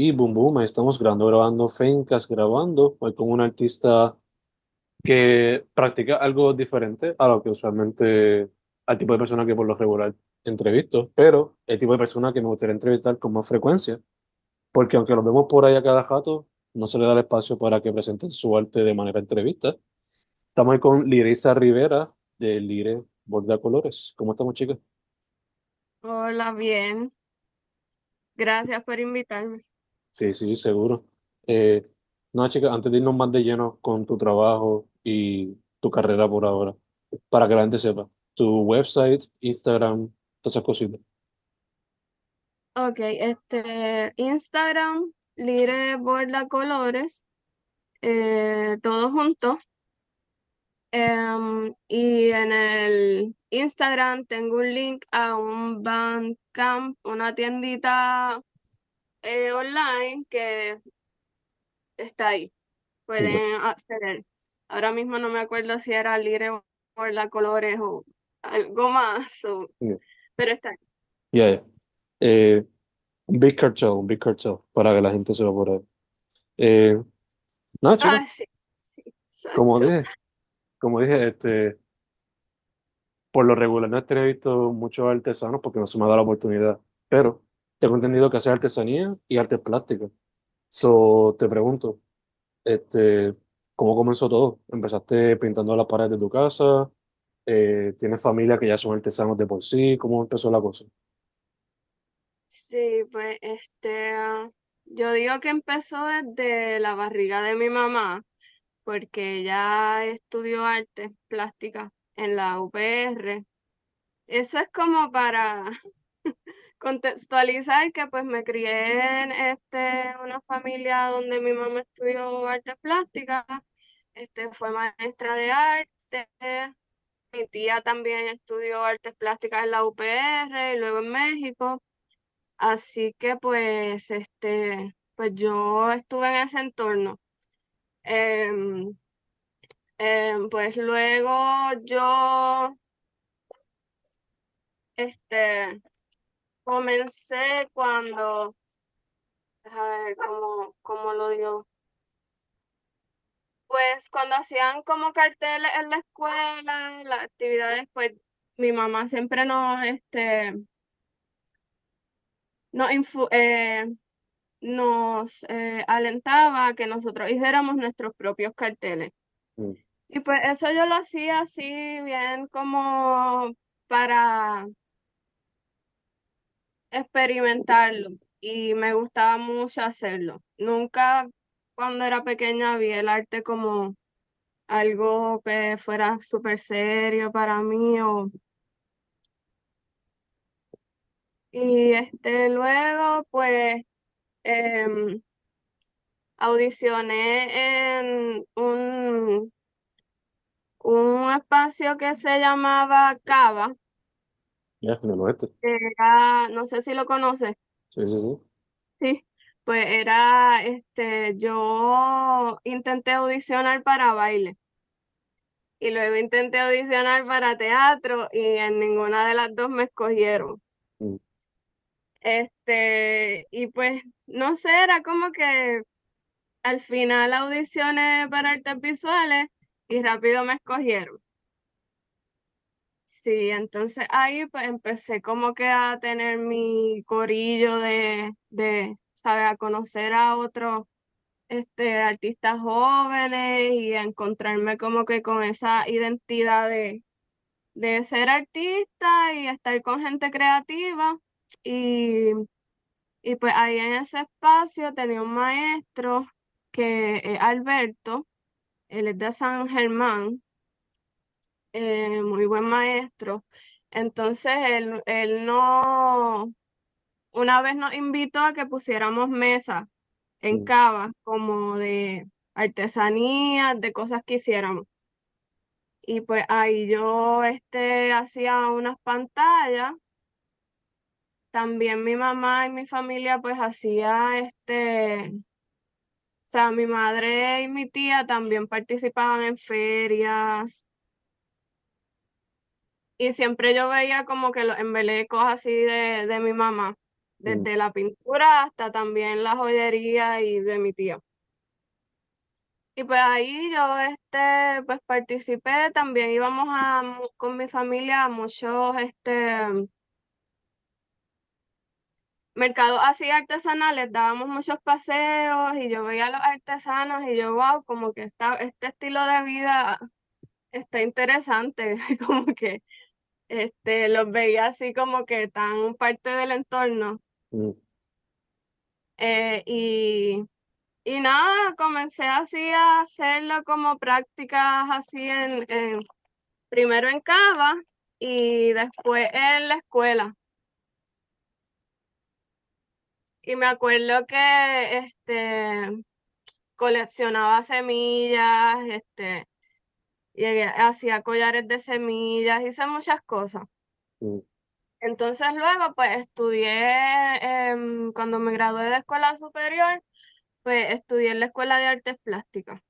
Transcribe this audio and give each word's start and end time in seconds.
Y 0.00 0.12
boom, 0.12 0.32
boom, 0.32 0.58
ahí 0.58 0.64
estamos 0.64 0.96
grabando, 0.96 1.26
grabando 1.26 1.68
Fencast, 1.68 2.30
grabando. 2.30 2.96
Hoy 3.00 3.16
con 3.16 3.32
un 3.32 3.40
artista 3.40 4.16
que 5.02 5.66
practica 5.74 6.18
algo 6.18 6.54
diferente 6.54 7.16
a 7.18 7.26
lo 7.26 7.42
que 7.42 7.50
usualmente, 7.50 8.48
al 8.86 8.96
tipo 8.96 9.12
de 9.12 9.18
persona 9.18 9.44
que 9.44 9.56
por 9.56 9.66
lo 9.66 9.74
regular 9.74 10.14
entrevisto, 10.44 11.10
pero 11.16 11.56
el 11.66 11.78
tipo 11.78 11.90
de 11.90 11.98
persona 11.98 12.32
que 12.32 12.40
me 12.40 12.46
gustaría 12.46 12.74
entrevistar 12.74 13.18
con 13.18 13.32
más 13.32 13.48
frecuencia, 13.48 14.00
porque 14.70 14.96
aunque 14.96 15.16
lo 15.16 15.24
vemos 15.24 15.46
por 15.48 15.64
ahí 15.64 15.74
a 15.74 15.82
cada 15.82 16.04
jato, 16.04 16.46
no 16.74 16.86
se 16.86 16.96
le 17.00 17.04
da 17.04 17.14
el 17.14 17.18
espacio 17.18 17.58
para 17.58 17.82
que 17.82 17.92
presenten 17.92 18.30
su 18.30 18.56
arte 18.56 18.84
de 18.84 18.94
manera 18.94 19.18
entrevista. 19.18 19.74
Estamos 20.50 20.74
ahí 20.74 20.78
con 20.78 21.10
Lirisa 21.10 21.54
Rivera 21.54 22.14
de 22.38 22.60
Lire 22.60 23.02
Borda 23.24 23.60
Colores. 23.60 24.14
¿Cómo 24.16 24.30
estamos, 24.30 24.54
chicas? 24.54 24.78
Hola, 26.04 26.52
bien. 26.52 27.12
Gracias 28.36 28.84
por 28.84 29.00
invitarme. 29.00 29.64
Sí, 30.18 30.34
sí, 30.34 30.56
seguro. 30.56 31.04
Eh, 31.46 31.86
no, 32.32 32.48
chicas, 32.48 32.72
antes 32.72 32.90
de 32.90 32.98
irnos 32.98 33.14
más 33.14 33.30
de 33.30 33.44
lleno 33.44 33.78
con 33.80 34.04
tu 34.04 34.18
trabajo 34.18 34.88
y 35.04 35.54
tu 35.78 35.92
carrera 35.92 36.28
por 36.28 36.44
ahora, 36.44 36.74
para 37.28 37.46
que 37.46 37.54
la 37.54 37.60
gente 37.60 37.78
sepa, 37.78 38.10
tu 38.34 38.62
website, 38.62 39.22
Instagram, 39.38 40.10
todas 40.40 40.56
esas 40.56 40.64
cositas. 40.64 41.00
Ok, 42.74 42.98
este, 42.98 44.12
Instagram, 44.16 45.12
Lire 45.36 45.94
Borda 45.98 46.48
Colores, 46.48 47.22
eh, 48.02 48.76
todo 48.82 49.12
junto. 49.12 49.60
Em, 50.90 51.72
y 51.86 52.30
en 52.32 52.50
el 52.50 53.36
Instagram 53.50 54.26
tengo 54.26 54.56
un 54.56 54.74
link 54.74 55.04
a 55.12 55.36
un 55.36 55.84
Bandcamp, 55.84 56.98
una 57.04 57.36
tiendita 57.36 58.42
eh, 59.28 59.52
online 59.52 60.24
que 60.30 60.80
está 61.96 62.28
ahí. 62.28 62.50
Pueden 63.06 63.54
acceder. 63.62 64.24
Ahora 64.68 64.92
mismo 64.92 65.18
no 65.18 65.28
me 65.28 65.40
acuerdo 65.40 65.78
si 65.78 65.92
era 65.92 66.16
Lire 66.18 66.50
Borda 66.96 67.28
Colores 67.28 67.78
o 67.80 68.04
algo 68.42 68.88
más, 68.90 69.44
o- 69.44 69.68
Yeah. 69.80 69.98
pero 70.36 70.52
está 70.52 70.70
ahí. 70.70 70.76
Yeah, 71.32 71.50
yeah. 71.50 71.64
Eh, 72.20 72.64
un 73.26 73.38
big 73.38 73.56
cartel, 73.56 73.90
un 73.90 74.06
big 74.06 74.18
cartel, 74.18 74.56
para 74.72 74.94
que 74.94 75.00
la 75.02 75.10
gente 75.10 75.34
se 75.34 75.42
lo 75.42 75.52
por 75.54 75.70
ahí. 75.70 75.80
Eh, 76.56 76.96
no, 77.80 77.96
Ah, 78.02 78.26
sí, 78.26 78.44
sí, 79.34 79.48
como 79.54 79.78
dije, 79.78 80.04
como 80.78 81.00
dije, 81.00 81.28
este, 81.28 81.78
por 83.30 83.44
lo 83.44 83.54
regular 83.54 83.88
no 83.90 83.98
he 83.98 84.26
visto 84.26 84.72
muchos 84.72 85.06
artesanos 85.06 85.60
porque 85.62 85.78
no 85.78 85.86
se 85.86 85.98
me 85.98 86.04
ha 86.04 86.06
dado 86.08 86.16
la 86.16 86.22
oportunidad, 86.22 86.80
pero 87.08 87.42
tengo 87.78 87.94
entendido 87.94 88.30
que 88.30 88.36
hace 88.38 88.50
artesanía 88.50 89.16
y 89.28 89.38
artes 89.38 89.60
plásticas. 89.60 90.10
So, 90.68 91.36
te 91.38 91.48
pregunto, 91.48 92.00
este, 92.64 93.34
¿cómo 93.74 93.96
comenzó 93.96 94.28
todo? 94.28 94.60
¿Empezaste 94.68 95.36
pintando 95.36 95.74
las 95.76 95.86
paredes 95.86 96.12
de 96.12 96.18
tu 96.18 96.28
casa? 96.28 96.90
Eh, 97.46 97.94
¿tienes 97.98 98.20
familia 98.20 98.58
que 98.58 98.68
ya 98.68 98.76
son 98.76 98.94
artesanos 98.94 99.38
de 99.38 99.46
por 99.46 99.62
sí? 99.62 99.96
¿Cómo 99.96 100.22
empezó 100.22 100.50
la 100.50 100.60
cosa? 100.60 100.84
Sí, 102.50 103.04
pues 103.10 103.38
este, 103.40 104.12
yo 104.84 105.12
digo 105.12 105.40
que 105.40 105.48
empezó 105.48 106.04
desde 106.04 106.80
la 106.80 106.94
barriga 106.94 107.40
de 107.40 107.54
mi 107.54 107.70
mamá, 107.70 108.24
porque 108.84 109.38
ella 109.38 110.04
estudió 110.04 110.64
artes 110.64 111.10
plásticas 111.28 111.90
en 112.16 112.36
la 112.36 112.60
UPR. 112.60 113.44
Eso 114.26 114.58
es 114.58 114.68
como 114.70 115.10
para 115.10 115.70
contextualizar 116.78 117.92
que 117.92 118.06
pues 118.08 118.24
me 118.24 118.44
crié 118.44 119.22
en 119.22 119.32
este, 119.32 120.14
una 120.22 120.40
familia 120.42 121.06
donde 121.08 121.40
mi 121.40 121.52
mamá 121.52 121.80
estudió 121.82 122.46
artes 122.48 122.76
plásticas, 122.80 123.44
este, 124.14 124.50
fue 124.52 124.70
maestra 124.70 125.34
de 125.34 125.52
arte, 125.52 126.28
mi 127.32 127.46
tía 127.48 127.80
también 127.82 128.28
estudió 128.28 128.84
artes 128.84 129.14
plásticas 129.16 129.64
en 129.64 129.70
la 129.72 129.84
UPR 129.84 130.74
y 130.74 130.78
luego 130.78 130.98
en 131.00 131.08
México. 131.10 131.82
Así 132.58 133.14
que 133.18 133.36
pues, 133.36 134.10
este, 134.10 134.94
pues 135.16 135.32
yo 135.34 135.92
estuve 135.92 136.28
en 136.28 136.48
ese 136.48 136.60
entorno. 136.60 137.18
Em, 138.04 138.96
em, 139.98 140.48
pues 140.50 140.76
luego 140.76 141.32
yo, 141.84 142.76
este, 144.96 145.80
comencé 146.68 147.66
cuando, 147.72 148.54
a 149.64 149.82
ver, 149.88 150.16
¿cómo, 150.16 150.74
cómo 150.82 151.14
lo 151.14 151.30
digo? 151.30 151.66
Pues 153.66 154.10
cuando 154.10 154.34
hacían 154.34 154.82
como 154.82 155.14
carteles 155.14 155.70
en 155.80 155.88
la 155.88 155.96
escuela, 155.96 157.02
las 157.04 157.22
actividades, 157.24 157.88
pues 157.94 158.12
mi 158.58 158.72
mamá 158.72 159.08
siempre 159.08 159.46
nos, 159.46 159.82
este, 159.82 160.56
nos, 162.72 162.90
infu- 162.90 163.28
eh, 163.30 163.86
nos 164.60 165.44
eh, 165.48 165.84
alentaba 165.88 166.66
a 166.66 166.74
que 166.74 166.86
nosotros 166.86 167.30
hiciéramos 167.30 167.76
nuestros 167.76 168.14
propios 168.14 168.52
carteles. 168.54 169.12
Mm. 169.56 169.72
Y 170.10 170.20
pues 170.20 170.40
eso 170.44 170.70
yo 170.70 170.84
lo 170.84 170.96
hacía 170.96 171.40
así 171.40 171.62
bien 172.02 172.46
como 172.48 173.54
para 173.86 174.66
experimentarlo 176.90 178.10
y 178.40 178.74
me 178.74 178.94
gustaba 178.94 179.38
mucho 179.38 179.82
hacerlo. 179.82 180.42
Nunca 180.58 181.28
cuando 181.74 182.04
era 182.04 182.22
pequeña 182.24 182.76
vi 182.78 182.92
el 182.92 183.08
arte 183.08 183.42
como 183.42 183.94
algo 184.68 185.40
que 185.44 185.76
fuera 185.78 186.18
súper 186.22 186.58
serio 186.58 187.32
para 187.32 187.62
mí 187.62 188.00
o... 188.00 188.30
Y 191.52 191.92
este, 191.92 192.50
luego 192.50 193.24
pues 193.30 193.82
em, 194.44 195.22
audicioné 196.38 197.98
en 197.98 198.44
un, 198.54 199.52
un 200.82 201.32
espacio 201.32 201.96
que 201.96 202.14
se 202.16 202.38
llamaba 202.40 203.16
Cava, 203.24 203.74
Ya, 204.80 204.98
oeste. 205.02 205.48
era, 205.62 206.48
no 206.48 206.66
sé 206.66 206.82
si 206.82 206.94
lo 206.94 207.06
conoces, 207.06 207.54
Sí, 207.90 208.06
sí, 208.06 208.20
sí. 208.20 208.38
sí, 209.00 209.26
pues 209.64 209.86
era, 209.86 210.62
este, 210.64 211.34
yo 211.38 212.58
intenté 212.64 213.12
audicionar 213.12 213.82
para 213.82 214.14
baile 214.14 214.56
y 215.80 215.90
luego 215.90 216.16
intenté 216.16 216.58
audicionar 216.58 217.24
para 217.26 217.56
teatro 217.56 218.28
y 218.32 218.40
en 218.40 218.80
ninguna 218.80 219.28
de 219.28 219.34
las 219.34 219.54
dos 219.54 219.68
me 219.70 219.84
escogieron. 219.84 220.60
Mm. 220.98 221.16
Este, 222.20 223.46
y 223.50 223.68
pues, 223.68 224.02
no 224.26 224.56
sé, 224.56 224.68
era 224.82 225.02
como 225.02 225.30
que 225.32 225.82
al 226.62 226.80
final 226.80 227.32
audicioné 227.32 228.28
para 228.30 228.52
artes 228.52 228.80
visuales 228.80 229.48
y 229.88 230.02
rápido 230.02 230.44
me 230.44 230.54
escogieron. 230.54 231.18
Sí, 233.24 233.50
entonces 233.50 234.06
ahí 234.10 234.46
pues 234.46 234.64
empecé 234.66 235.20
como 235.20 235.52
que 235.54 235.68
a 235.68 235.98
tener 236.00 236.38
mi 236.38 237.02
corillo 237.04 237.78
de, 237.78 238.32
de, 238.50 238.96
¿sabes? 239.16 239.44
A 239.52 239.56
conocer 239.56 240.12
a 240.14 240.36
otros 240.36 240.84
este, 241.48 241.98
artistas 242.00 242.60
jóvenes 242.60 243.72
y 243.74 243.94
encontrarme 243.94 244.78
como 244.78 245.04
que 245.06 245.22
con 245.22 245.44
esa 245.44 245.88
identidad 245.88 246.68
de, 246.68 247.02
de 247.74 248.04
ser 248.04 248.28
artista 248.30 249.34
y 249.34 249.48
estar 249.48 249.82
con 249.82 250.02
gente 250.02 250.30
creativa. 250.30 251.18
Y, 251.64 252.32
y 253.22 253.36
pues 253.36 253.52
ahí 253.56 253.78
en 253.78 253.94
ese 253.94 254.20
espacio 254.20 254.94
tenía 254.94 255.22
un 255.22 255.32
maestro 255.34 256.28
que 256.72 257.16
es 257.24 257.40
Alberto, 257.40 258.26
él 258.88 259.08
es 259.08 259.18
de 259.18 259.32
San 259.32 259.68
Germán, 259.68 260.42
eh, 261.78 262.22
muy 262.22 262.46
buen 262.46 262.64
maestro. 262.64 263.44
Entonces 263.90 264.52
él, 264.70 265.02
él 265.06 265.46
no, 265.46 266.52
una 267.32 267.62
vez 267.62 267.76
nos 267.76 267.94
invitó 267.94 268.40
a 268.40 268.52
que 268.54 268.66
pusiéramos 268.66 269.28
mesas 269.30 269.86
en 270.42 270.62
Mm. 270.62 270.64
Cava, 270.64 271.12
como 271.24 271.78
de 271.78 272.26
artesanías, 272.54 273.80
de 273.80 273.92
cosas 273.92 274.22
que 274.26 274.34
hiciéramos. 274.36 274.86
Y 276.02 276.22
pues 276.22 276.44
ahí 276.48 276.88
yo 276.88 277.44
este, 277.44 278.12
hacía 278.12 278.66
unas 278.68 278.96
pantallas. 279.02 279.92
También 281.50 282.04
mi 282.04 282.16
mamá 282.16 282.66
y 282.66 282.70
mi 282.70 282.86
familia 282.86 283.38
pues 283.40 283.56
hacía 283.58 284.38
este, 284.38 285.32
o 286.48 286.50
sea, 286.50 286.70
mi 286.70 286.86
madre 286.86 287.62
y 287.62 287.68
mi 287.68 287.88
tía 287.90 288.26
también 288.26 288.66
participaban 288.68 289.42
en 289.42 289.58
ferias. 289.58 290.84
Y 293.18 293.32
siempre 293.32 293.74
yo 293.74 293.88
veía 293.88 294.24
como 294.24 294.52
que 294.52 294.64
los 294.64 294.78
embelecos 294.78 295.42
así 295.44 295.70
de, 295.70 296.26
de 296.26 296.40
mi 296.40 296.52
mamá. 296.52 296.96
Mm. 297.40 297.44
desde 297.44 297.76
la 297.76 297.92
pintura 297.92 298.62
hasta 298.64 298.90
también 298.92 299.42
la 299.44 299.56
joyería 299.56 300.40
y 300.42 300.60
de 300.60 300.78
mi 300.78 300.92
tía. 300.92 301.18
Y 302.96 303.04
pues 303.04 303.20
ahí 303.22 303.70
yo 303.72 303.98
este, 304.00 304.82
pues 304.84 304.98
participé, 305.06 305.90
también 305.92 306.30
íbamos 306.30 306.66
a, 306.70 307.20
con 307.36 307.56
mi 307.56 307.68
familia 307.68 308.24
a 308.24 308.28
muchos 308.28 308.96
este, 308.98 309.88
mercados 312.54 313.00
así 313.04 313.30
artesanales, 313.30 314.10
dábamos 314.10 314.48
muchos 314.48 314.80
paseos 314.82 315.76
y 315.76 315.88
yo 315.88 316.02
veía 316.04 316.26
a 316.26 316.30
los 316.32 316.40
artesanos 316.40 317.22
y 317.24 317.36
yo, 317.36 317.54
wow, 317.54 317.84
como 317.84 318.12
que 318.12 318.24
esta, 318.24 318.56
este 318.56 318.88
estilo 318.88 319.24
de 319.24 319.42
vida 319.44 319.98
está 320.72 321.02
interesante, 321.02 321.98
como 322.26 322.46
que 322.54 322.82
este, 323.48 324.08
los 324.08 324.30
veía 324.30 324.66
así 324.66 324.92
como 324.92 325.24
que 325.26 325.48
tan 325.48 325.94
parte 325.94 326.30
del 326.30 326.52
entorno. 326.52 327.20
Mm. 327.50 327.70
Eh, 329.18 329.62
y, 329.66 330.44
y 331.04 331.20
nada, 331.20 331.74
comencé 331.76 332.24
así 332.24 332.70
a 332.70 333.00
hacerlo 333.00 333.64
como 333.64 333.98
prácticas 333.98 334.86
así 334.90 335.22
en, 335.28 335.64
en- 335.68 336.06
primero 336.68 337.08
en 337.08 337.20
Cava 337.20 337.76
y 338.18 338.72
después 338.72 339.28
en 339.32 339.68
la 339.68 339.76
escuela. 339.76 340.34
Y 343.42 343.56
me 343.56 343.66
acuerdo 343.66 344.26
que 344.26 344.98
este 344.98 346.02
coleccionaba 346.76 347.62
semillas, 347.62 348.76
este, 348.88 349.48
llegué, 350.38 350.64
hacía 350.64 351.22
collares 351.22 351.66
de 351.68 351.78
semillas, 351.78 352.62
hice 352.62 352.86
muchas 352.86 353.20
cosas. 353.22 353.64
Mm. 354.20 354.38
Entonces 355.00 355.46
luego 355.54 355.94
pues 355.94 356.18
estudié, 356.18 357.70
em, 357.70 358.12
cuando 358.12 358.38
me 358.38 358.52
gradué 358.52 358.84
de 358.84 358.96
escuela 358.96 359.36
superior, 359.38 360.02
pues 360.62 360.92
estudié 360.92 361.30
en 361.30 361.40
la 361.40 361.46
Escuela 361.46 361.78
de 361.78 361.86
Artes 361.86 362.16
Plásticas 362.22 362.80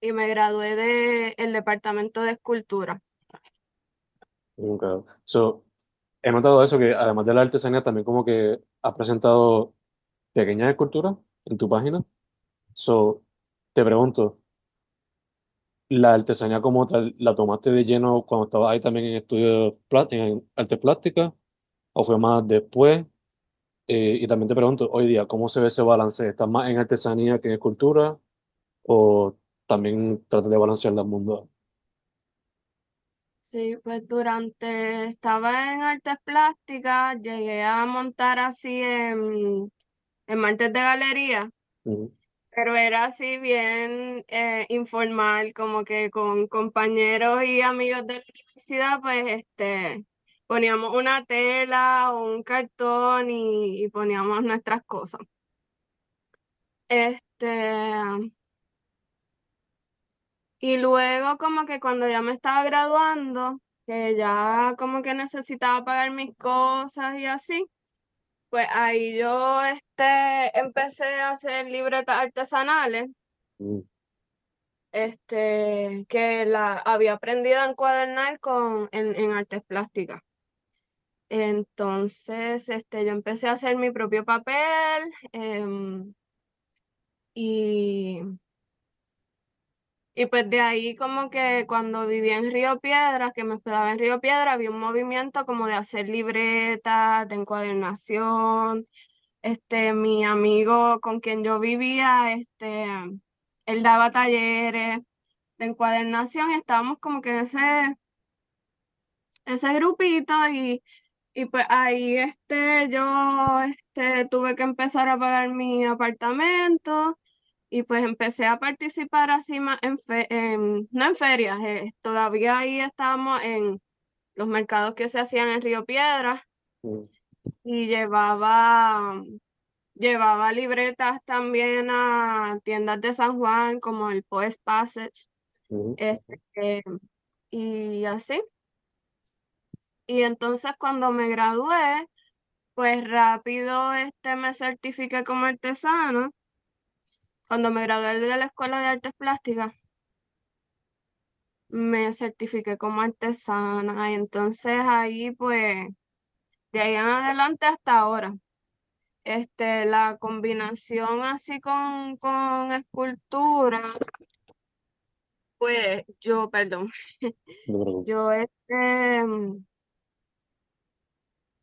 y 0.00 0.12
me 0.12 0.28
gradué 0.28 0.76
de 0.76 1.34
el 1.36 1.52
departamento 1.52 2.22
de 2.22 2.32
escultura. 2.32 3.02
Nunca. 4.56 5.02
So, 5.24 5.64
he 6.22 6.32
notado 6.32 6.62
eso, 6.62 6.78
que 6.78 6.94
además 6.94 7.26
de 7.26 7.34
la 7.34 7.42
artesanía, 7.42 7.82
también 7.82 8.04
como 8.04 8.24
que 8.24 8.58
has 8.82 8.94
presentado 8.94 9.74
pequeñas 10.32 10.70
esculturas 10.70 11.16
en 11.44 11.58
tu 11.58 11.68
página. 11.68 12.02
So, 12.74 13.22
te 13.72 13.84
pregunto, 13.84 14.39
¿la 15.90 16.14
artesanía 16.14 16.62
como 16.62 16.86
tal 16.86 17.14
la 17.18 17.34
tomaste 17.34 17.70
de 17.72 17.84
lleno 17.84 18.24
cuando 18.26 18.46
estabas 18.46 18.72
ahí 18.72 18.80
también 18.80 19.06
en 19.06 19.16
estudios 19.16 19.74
en 20.10 20.48
artes 20.56 20.78
plásticas? 20.78 21.32
¿O 21.94 22.04
fue 22.04 22.18
más 22.18 22.46
después? 22.48 23.04
Eh, 23.88 24.18
y 24.22 24.26
también 24.28 24.48
te 24.48 24.54
pregunto, 24.54 24.88
hoy 24.92 25.06
día, 25.08 25.26
¿cómo 25.26 25.48
se 25.48 25.60
ve 25.60 25.68
ese 25.68 25.82
balance? 25.82 26.28
¿Estás 26.28 26.48
más 26.48 26.70
en 26.70 26.78
artesanía 26.78 27.40
que 27.40 27.48
en 27.48 27.54
escultura? 27.54 28.18
¿O 28.84 29.36
también 29.66 30.24
tratas 30.28 30.50
de 30.50 30.58
balancear 30.58 30.94
los 30.94 31.06
mundos? 31.06 31.48
Sí, 33.52 33.76
pues 33.82 34.06
durante, 34.06 35.06
estaba 35.06 35.74
en 35.74 35.82
artes 35.82 36.16
plásticas, 36.24 37.16
llegué 37.20 37.64
a 37.64 37.84
montar 37.84 38.38
así 38.38 38.80
en, 38.80 39.72
en 40.28 40.38
martes 40.38 40.72
de 40.72 40.80
galería, 40.80 41.50
pero 42.62 42.76
era 42.76 43.06
así 43.06 43.38
bien 43.38 44.22
eh, 44.28 44.66
informal, 44.68 45.54
como 45.54 45.82
que 45.84 46.10
con 46.10 46.46
compañeros 46.46 47.42
y 47.44 47.62
amigos 47.62 48.06
de 48.06 48.16
la 48.16 48.24
universidad, 48.28 49.00
pues 49.00 49.24
este, 49.40 50.04
poníamos 50.46 50.94
una 50.94 51.24
tela 51.24 52.12
o 52.12 52.34
un 52.34 52.42
cartón 52.42 53.30
y, 53.30 53.82
y 53.84 53.88
poníamos 53.88 54.42
nuestras 54.42 54.84
cosas. 54.84 55.22
Este, 56.88 57.46
y 60.58 60.76
luego 60.76 61.38
como 61.38 61.64
que 61.66 61.80
cuando 61.80 62.08
ya 62.08 62.20
me 62.22 62.32
estaba 62.34 62.62
graduando, 62.64 63.58
que 63.86 64.16
ya 64.16 64.74
como 64.78 65.00
que 65.02 65.14
necesitaba 65.14 65.84
pagar 65.84 66.10
mis 66.10 66.36
cosas 66.36 67.18
y 67.18 67.24
así, 67.26 67.66
pues 68.50 68.66
ahí 68.72 69.16
yo 69.18 69.64
este, 69.64 70.58
empecé 70.58 71.04
a 71.04 71.30
hacer 71.30 71.66
libretas 71.70 72.18
artesanales, 72.18 73.08
ujú, 73.58 73.86
este, 74.92 76.04
que 76.08 76.44
la 76.46 76.78
había 76.78 77.14
aprendido 77.14 77.60
a 77.60 77.66
encuadernar 77.70 78.40
con, 78.40 78.88
en, 78.92 79.14
en 79.16 79.32
artes 79.32 79.62
plásticas. 79.66 80.20
Entonces, 81.28 82.68
este, 82.68 83.04
yo 83.04 83.12
empecé 83.12 83.48
a 83.48 83.52
hacer 83.52 83.76
mi 83.76 83.92
propio 83.92 84.24
papel 84.24 85.12
em, 85.32 86.12
y, 87.34 88.20
y 90.14 90.26
pues 90.26 90.48
de 90.50 90.60
ahí 90.60 90.96
como 90.96 91.30
que 91.30 91.66
cuando 91.68 92.06
vivía 92.06 92.38
en 92.38 92.50
Río 92.52 92.80
Piedras, 92.80 93.32
que 93.34 93.44
me 93.44 93.54
hospedaba 93.54 93.92
en 93.92 93.98
Río 93.98 94.20
Piedras, 94.20 94.54
había 94.54 94.70
un 94.70 94.80
movimiento 94.80 95.46
como 95.46 95.66
de 95.66 95.74
hacer 95.74 96.08
libretas, 96.08 97.28
de 97.28 97.36
encuadernación. 97.36 98.86
Este, 99.42 99.94
mi 99.94 100.24
amigo 100.24 101.00
con 101.00 101.20
quien 101.20 101.44
yo 101.44 101.60
vivía, 101.60 102.32
este, 102.32 102.86
él 103.66 103.82
daba 103.82 104.12
talleres 104.12 105.00
de 105.58 105.66
encuadernación 105.66 106.52
y 106.52 106.56
estábamos 106.56 106.98
como 107.00 107.22
que 107.22 107.30
en 107.30 107.38
ese, 107.46 107.96
ese 109.46 109.72
grupito 109.74 110.32
y, 110.50 110.82
y 111.34 111.46
pues 111.46 111.66
ahí 111.70 112.16
este, 112.18 112.88
yo 112.90 113.62
este, 113.62 114.26
tuve 114.28 114.56
que 114.56 114.64
empezar 114.64 115.08
a 115.08 115.18
pagar 115.18 115.50
mi 115.50 115.84
apartamento 115.86 117.18
y 117.70 117.82
pues 117.84 118.04
empecé 118.04 118.46
a 118.46 118.58
participar 118.58 119.30
así 119.30 119.60
más 119.60 119.78
en, 119.82 119.98
fe- 119.98 120.26
en- 120.30 120.88
no 120.92 121.06
en 121.06 121.16
ferias, 121.16 121.58
eh, 121.64 121.92
todavía 122.02 122.58
ahí 122.58 122.80
estábamos 122.80 123.42
en 123.44 123.80
los 124.36 124.48
mercados 124.48 124.94
que 124.96 125.08
se 125.10 125.20
hacían 125.20 125.48
en 125.50 125.62
Río 125.62 125.84
Piedras 125.86 126.42
ujú, 126.82 127.08
y 127.64 127.86
llevaba, 127.86 129.22
llevaba 129.94 130.52
libretas 130.52 131.18
también 131.24 131.88
a 131.90 132.58
tiendas 132.64 133.00
de 133.00 133.12
San 133.14 133.38
Juan 133.38 133.80
como 133.80 134.10
el 134.10 134.24
Post 134.24 134.60
Passage 134.64 135.26
este, 135.96 136.82
y 137.52 138.04
así. 138.06 138.42
Y 140.06 140.22
entonces 140.22 140.72
cuando 140.78 141.10
me 141.12 141.28
gradué, 141.28 142.06
pues 142.74 143.08
rápido 143.08 143.94
este, 143.94 144.36
me 144.36 144.54
certifiqué 144.54 145.24
como 145.24 145.46
artesana. 145.46 146.30
Cuando 147.50 147.72
me 147.72 147.82
gradué 147.82 148.20
de 148.20 148.36
la 148.36 148.44
Escuela 148.44 148.78
de 148.78 148.86
Artes 148.86 149.12
Plásticas, 149.18 149.72
me 151.68 152.12
certifiqué 152.12 152.78
como 152.78 153.00
artesana. 153.00 154.12
Y 154.12 154.14
entonces 154.14 154.80
ahí 154.86 155.32
pues, 155.32 155.88
de 156.72 156.80
ahí 156.80 156.94
en 156.94 157.06
adelante 157.06 157.66
hasta 157.66 157.98
ahora. 157.98 158.36
Este, 159.24 159.84
la 159.86 160.16
combinación 160.18 161.24
así 161.24 161.60
con, 161.60 162.16
con 162.18 162.72
escultura, 162.72 163.94
pues 165.58 166.04
yo, 166.20 166.50
perdón, 166.50 166.88
no 167.66 168.04
yo 168.06 168.32
este, 168.32 169.24
mm, 169.24 169.64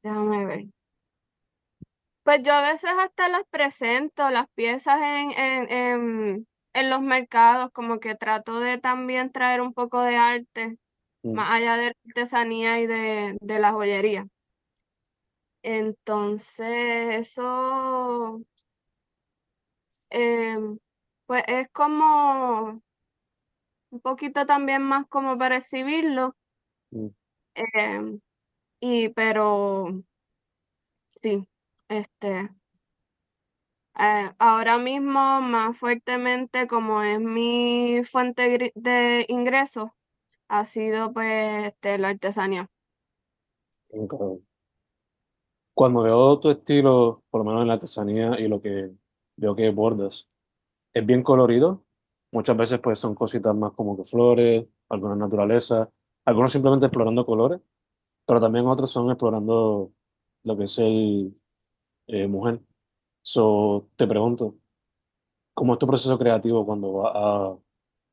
déjame 0.03 0.46
ver. 0.46 0.77
Pues 2.28 2.44
yo 2.44 2.52
a 2.54 2.62
veces 2.62 2.90
hasta 3.00 3.30
las 3.30 3.44
presento, 3.50 4.30
las 4.30 4.50
piezas 4.54 4.98
en, 5.02 5.32
en, 5.32 5.72
en, 5.72 6.48
en 6.74 6.90
los 6.90 7.00
mercados, 7.02 7.72
como 7.72 8.02
que 8.02 8.16
trato 8.16 8.60
de 8.60 8.78
también 8.80 9.32
traer 9.32 9.62
un 9.62 9.74
poco 9.74 10.02
de 10.02 10.18
arte, 10.18 10.78
Mm, 11.24 11.34
más 11.36 11.52
allá 11.54 11.78
de 11.78 11.86
la 11.86 11.94
artesanía 12.10 12.82
y 12.82 12.88
de, 12.88 13.38
de 13.40 13.60
la 13.60 13.72
joyería. 13.72 14.28
Entonces, 15.64 17.30
eso, 17.30 18.42
em, 20.10 20.78
pues 21.26 21.44
es 21.48 21.70
como 21.72 22.82
un 23.92 24.00
poquito 24.02 24.46
también 24.46 24.82
más 24.82 25.06
como 25.08 25.38
para 25.38 25.58
exhibirlo, 25.58 26.36
mm, 26.92 27.08
em, 27.56 28.20
y 28.82 29.10
pero 29.10 30.04
sí, 31.22 31.48
este... 31.89 32.50
Eh, 34.00 34.32
ahora 34.38 34.77
mismo 34.77 35.41
más 35.41 35.75
fuertemente 35.75 36.67
como 36.67 37.01
es 37.01 37.20
mi 37.20 38.03
fuente 38.03 38.72
de 38.75 39.25
ingresos, 39.27 39.89
ha 40.50 40.65
sido 40.65 41.12
pues 41.13 41.65
este, 41.65 41.98
la 41.98 42.10
artesanía. 42.10 42.70
Cuando 45.74 46.03
veo 46.03 46.39
tu 46.39 46.50
estilo, 46.51 47.24
por 47.29 47.41
lo 47.41 47.46
menos 47.46 47.62
en 47.62 47.67
la 47.67 47.74
artesanía 47.74 48.39
y 48.39 48.48
lo 48.48 48.62
que 48.62 48.91
veo 49.36 49.56
que 49.56 49.70
bordas, 49.72 50.27
es 50.94 51.06
bien 51.06 51.24
colorido. 51.24 51.84
Muchas 52.32 52.58
veces 52.58 52.79
pues 52.79 53.00
son 53.00 53.15
cositas 53.15 53.56
más 53.56 53.72
como 53.74 53.98
que 53.98 54.03
flores, 54.03 54.65
algunas 54.89 55.17
naturaleza, 55.17 55.89
algunos 56.25 56.51
simplemente 56.51 56.88
explorando 56.88 57.25
colores, 57.25 57.62
pero 58.25 58.39
también 58.39 58.67
otros 58.67 58.91
son 58.91 59.10
explorando 59.10 59.91
lo 60.44 60.58
que 60.58 60.65
es 60.65 60.77
el 60.79 61.34
eh, 62.08 62.28
mujer. 62.28 62.62
So, 63.22 63.90
te 63.96 64.08
pregunto, 64.08 64.56
¿cómo 65.54 65.74
es 65.74 65.80
tu 65.80 65.88
proceso 65.88 66.18
creativo 66.18 66.66
cuando 66.66 66.94
vas 66.94 67.14
a 67.16 67.58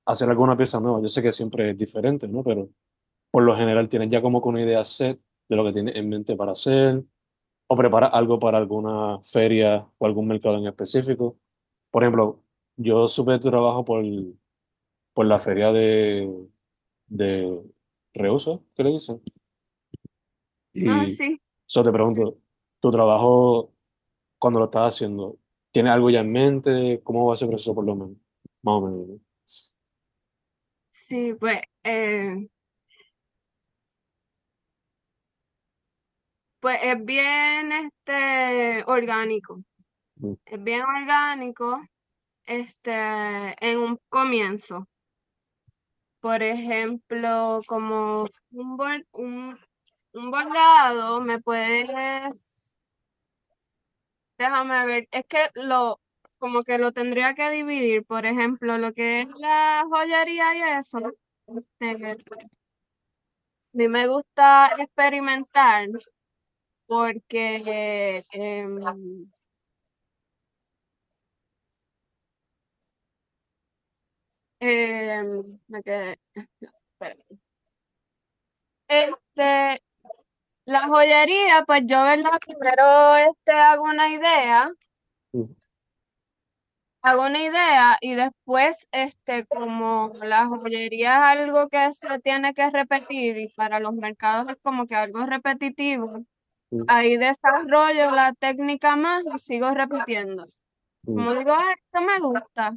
hacer 0.06 0.28
alguna 0.30 0.56
pieza 0.56 0.80
nueva? 0.80 1.00
Yo 1.00 1.08
sé 1.08 1.22
que 1.22 1.32
siempre 1.32 1.70
es 1.70 1.76
diferente, 1.76 2.28
¿no? 2.28 2.42
Pero 2.42 2.70
por 3.30 3.44
lo 3.44 3.56
general 3.56 3.88
tienes 3.88 4.08
ya 4.10 4.22
como 4.22 4.42
que 4.42 4.48
una 4.48 4.62
idea 4.62 4.84
set 4.84 5.20
de 5.48 5.56
lo 5.56 5.64
que 5.64 5.72
tienes 5.72 5.96
en 5.96 6.08
mente 6.08 6.36
para 6.36 6.52
hacer, 6.52 7.04
o 7.66 7.76
preparas 7.76 8.10
algo 8.12 8.38
para 8.38 8.58
alguna 8.58 9.20
feria 9.22 9.86
o 9.98 10.06
algún 10.06 10.28
mercado 10.28 10.58
en 10.58 10.66
específico. 10.66 11.38
Por 11.90 12.02
ejemplo, 12.04 12.42
yo 12.76 13.08
supe 13.08 13.38
tu 13.38 13.50
trabajo 13.50 13.84
por, 13.84 14.04
por 15.12 15.26
la 15.26 15.38
feria 15.38 15.72
de, 15.72 16.48
de 17.06 17.62
reuso, 18.12 18.64
¿qué 18.74 18.84
le 18.84 18.90
dicen? 18.90 19.22
Ah, 20.86 21.06
sí, 21.16 21.40
eso 21.68 21.84
te 21.84 21.92
pregunto, 21.92 22.38
¿tu 22.80 22.90
trabajo 22.90 23.73
cuando 24.44 24.58
lo 24.60 24.66
estás 24.66 24.94
haciendo, 24.94 25.38
tienes 25.72 25.90
algo 25.92 26.10
ya 26.10 26.20
en 26.20 26.30
mente? 26.30 27.00
¿Cómo 27.02 27.26
va 27.26 27.34
ese 27.34 27.46
proceso 27.46 27.74
por 27.74 27.86
lo 27.86 27.94
menos? 27.96 28.16
Más 28.62 28.74
o 28.74 28.80
menos. 28.82 29.08
¿no? 29.08 29.18
sí, 30.92 31.34
pues, 31.40 31.62
eh, 31.84 32.46
pues 36.60 36.78
es 36.82 37.04
bien 37.04 37.72
este 37.72 38.84
orgánico. 38.86 39.62
Mm, 40.16 40.34
Es 40.46 40.62
bien 40.62 40.82
orgánico, 40.82 41.80
este, 42.46 42.92
en 42.92 43.78
un 43.78 43.98
comienzo. 44.10 44.88
Por 46.20 46.42
ejemplo, 46.42 47.60
como 47.66 48.26
un, 48.52 48.76
bor- 48.76 49.06
un, 49.12 49.56
un 50.14 50.30
bordado, 50.30 51.20
me 51.20 51.40
puedes, 51.40 52.34
déjame 54.38 54.86
ver, 54.86 55.08
es 55.10 55.24
que 55.26 55.50
lo, 55.54 56.00
como 56.38 56.64
que 56.64 56.78
lo 56.78 56.92
tendría 56.92 57.34
que 57.34 57.50
dividir. 57.50 58.04
Por 58.04 58.26
ejemplo, 58.26 58.78
lo 58.78 58.92
que 58.92 59.22
es 59.22 59.28
la 59.38 59.84
joyería 59.88 60.54
y 60.56 60.78
eso. 60.78 60.98
a 60.98 62.34
mí 63.72 63.88
me 63.88 64.06
gusta 64.08 64.72
experimentar 64.78 65.88
porque 66.86 68.24
em, 68.32 68.78
em, 74.60 75.42
me 75.68 75.82
quedé. 75.82 76.18
Este, 78.88 79.82
La 80.66 80.86
joyería, 80.88 81.64
pues 81.66 81.82
yo, 81.86 82.02
¿verdad? 82.04 82.38
Primero 82.46 83.16
este, 83.16 83.52
hago 83.52 83.84
una 83.84 84.08
idea, 84.10 84.70
hago 87.02 87.22
una 87.22 87.42
idea 87.42 87.98
y 88.00 88.14
después, 88.14 88.88
este, 88.92 89.46
como 89.46 90.12
la 90.22 90.46
joyería 90.46 91.32
es 91.34 91.38
algo 91.40 91.68
que 91.68 91.92
se 91.92 92.18
tiene 92.20 92.54
que 92.54 92.70
repetir 92.70 93.36
y 93.38 93.48
para 93.48 93.78
los 93.80 93.94
mercados 93.94 94.48
es 94.50 94.56
como 94.62 94.86
que 94.86 94.94
algo 94.94 95.26
repetitivo, 95.26 96.24
ahí 96.86 97.16
desarrollo 97.18 98.10
la 98.12 98.34
técnica 98.34 98.96
más 98.96 99.24
y 99.34 99.38
sigo 99.40 99.70
repitiendo. 99.72 100.46
Como 101.14 101.34
digo, 101.34 101.52
"Ah, 101.54 101.72
esto 101.76 102.00
me 102.02 102.20
gusta, 102.20 102.72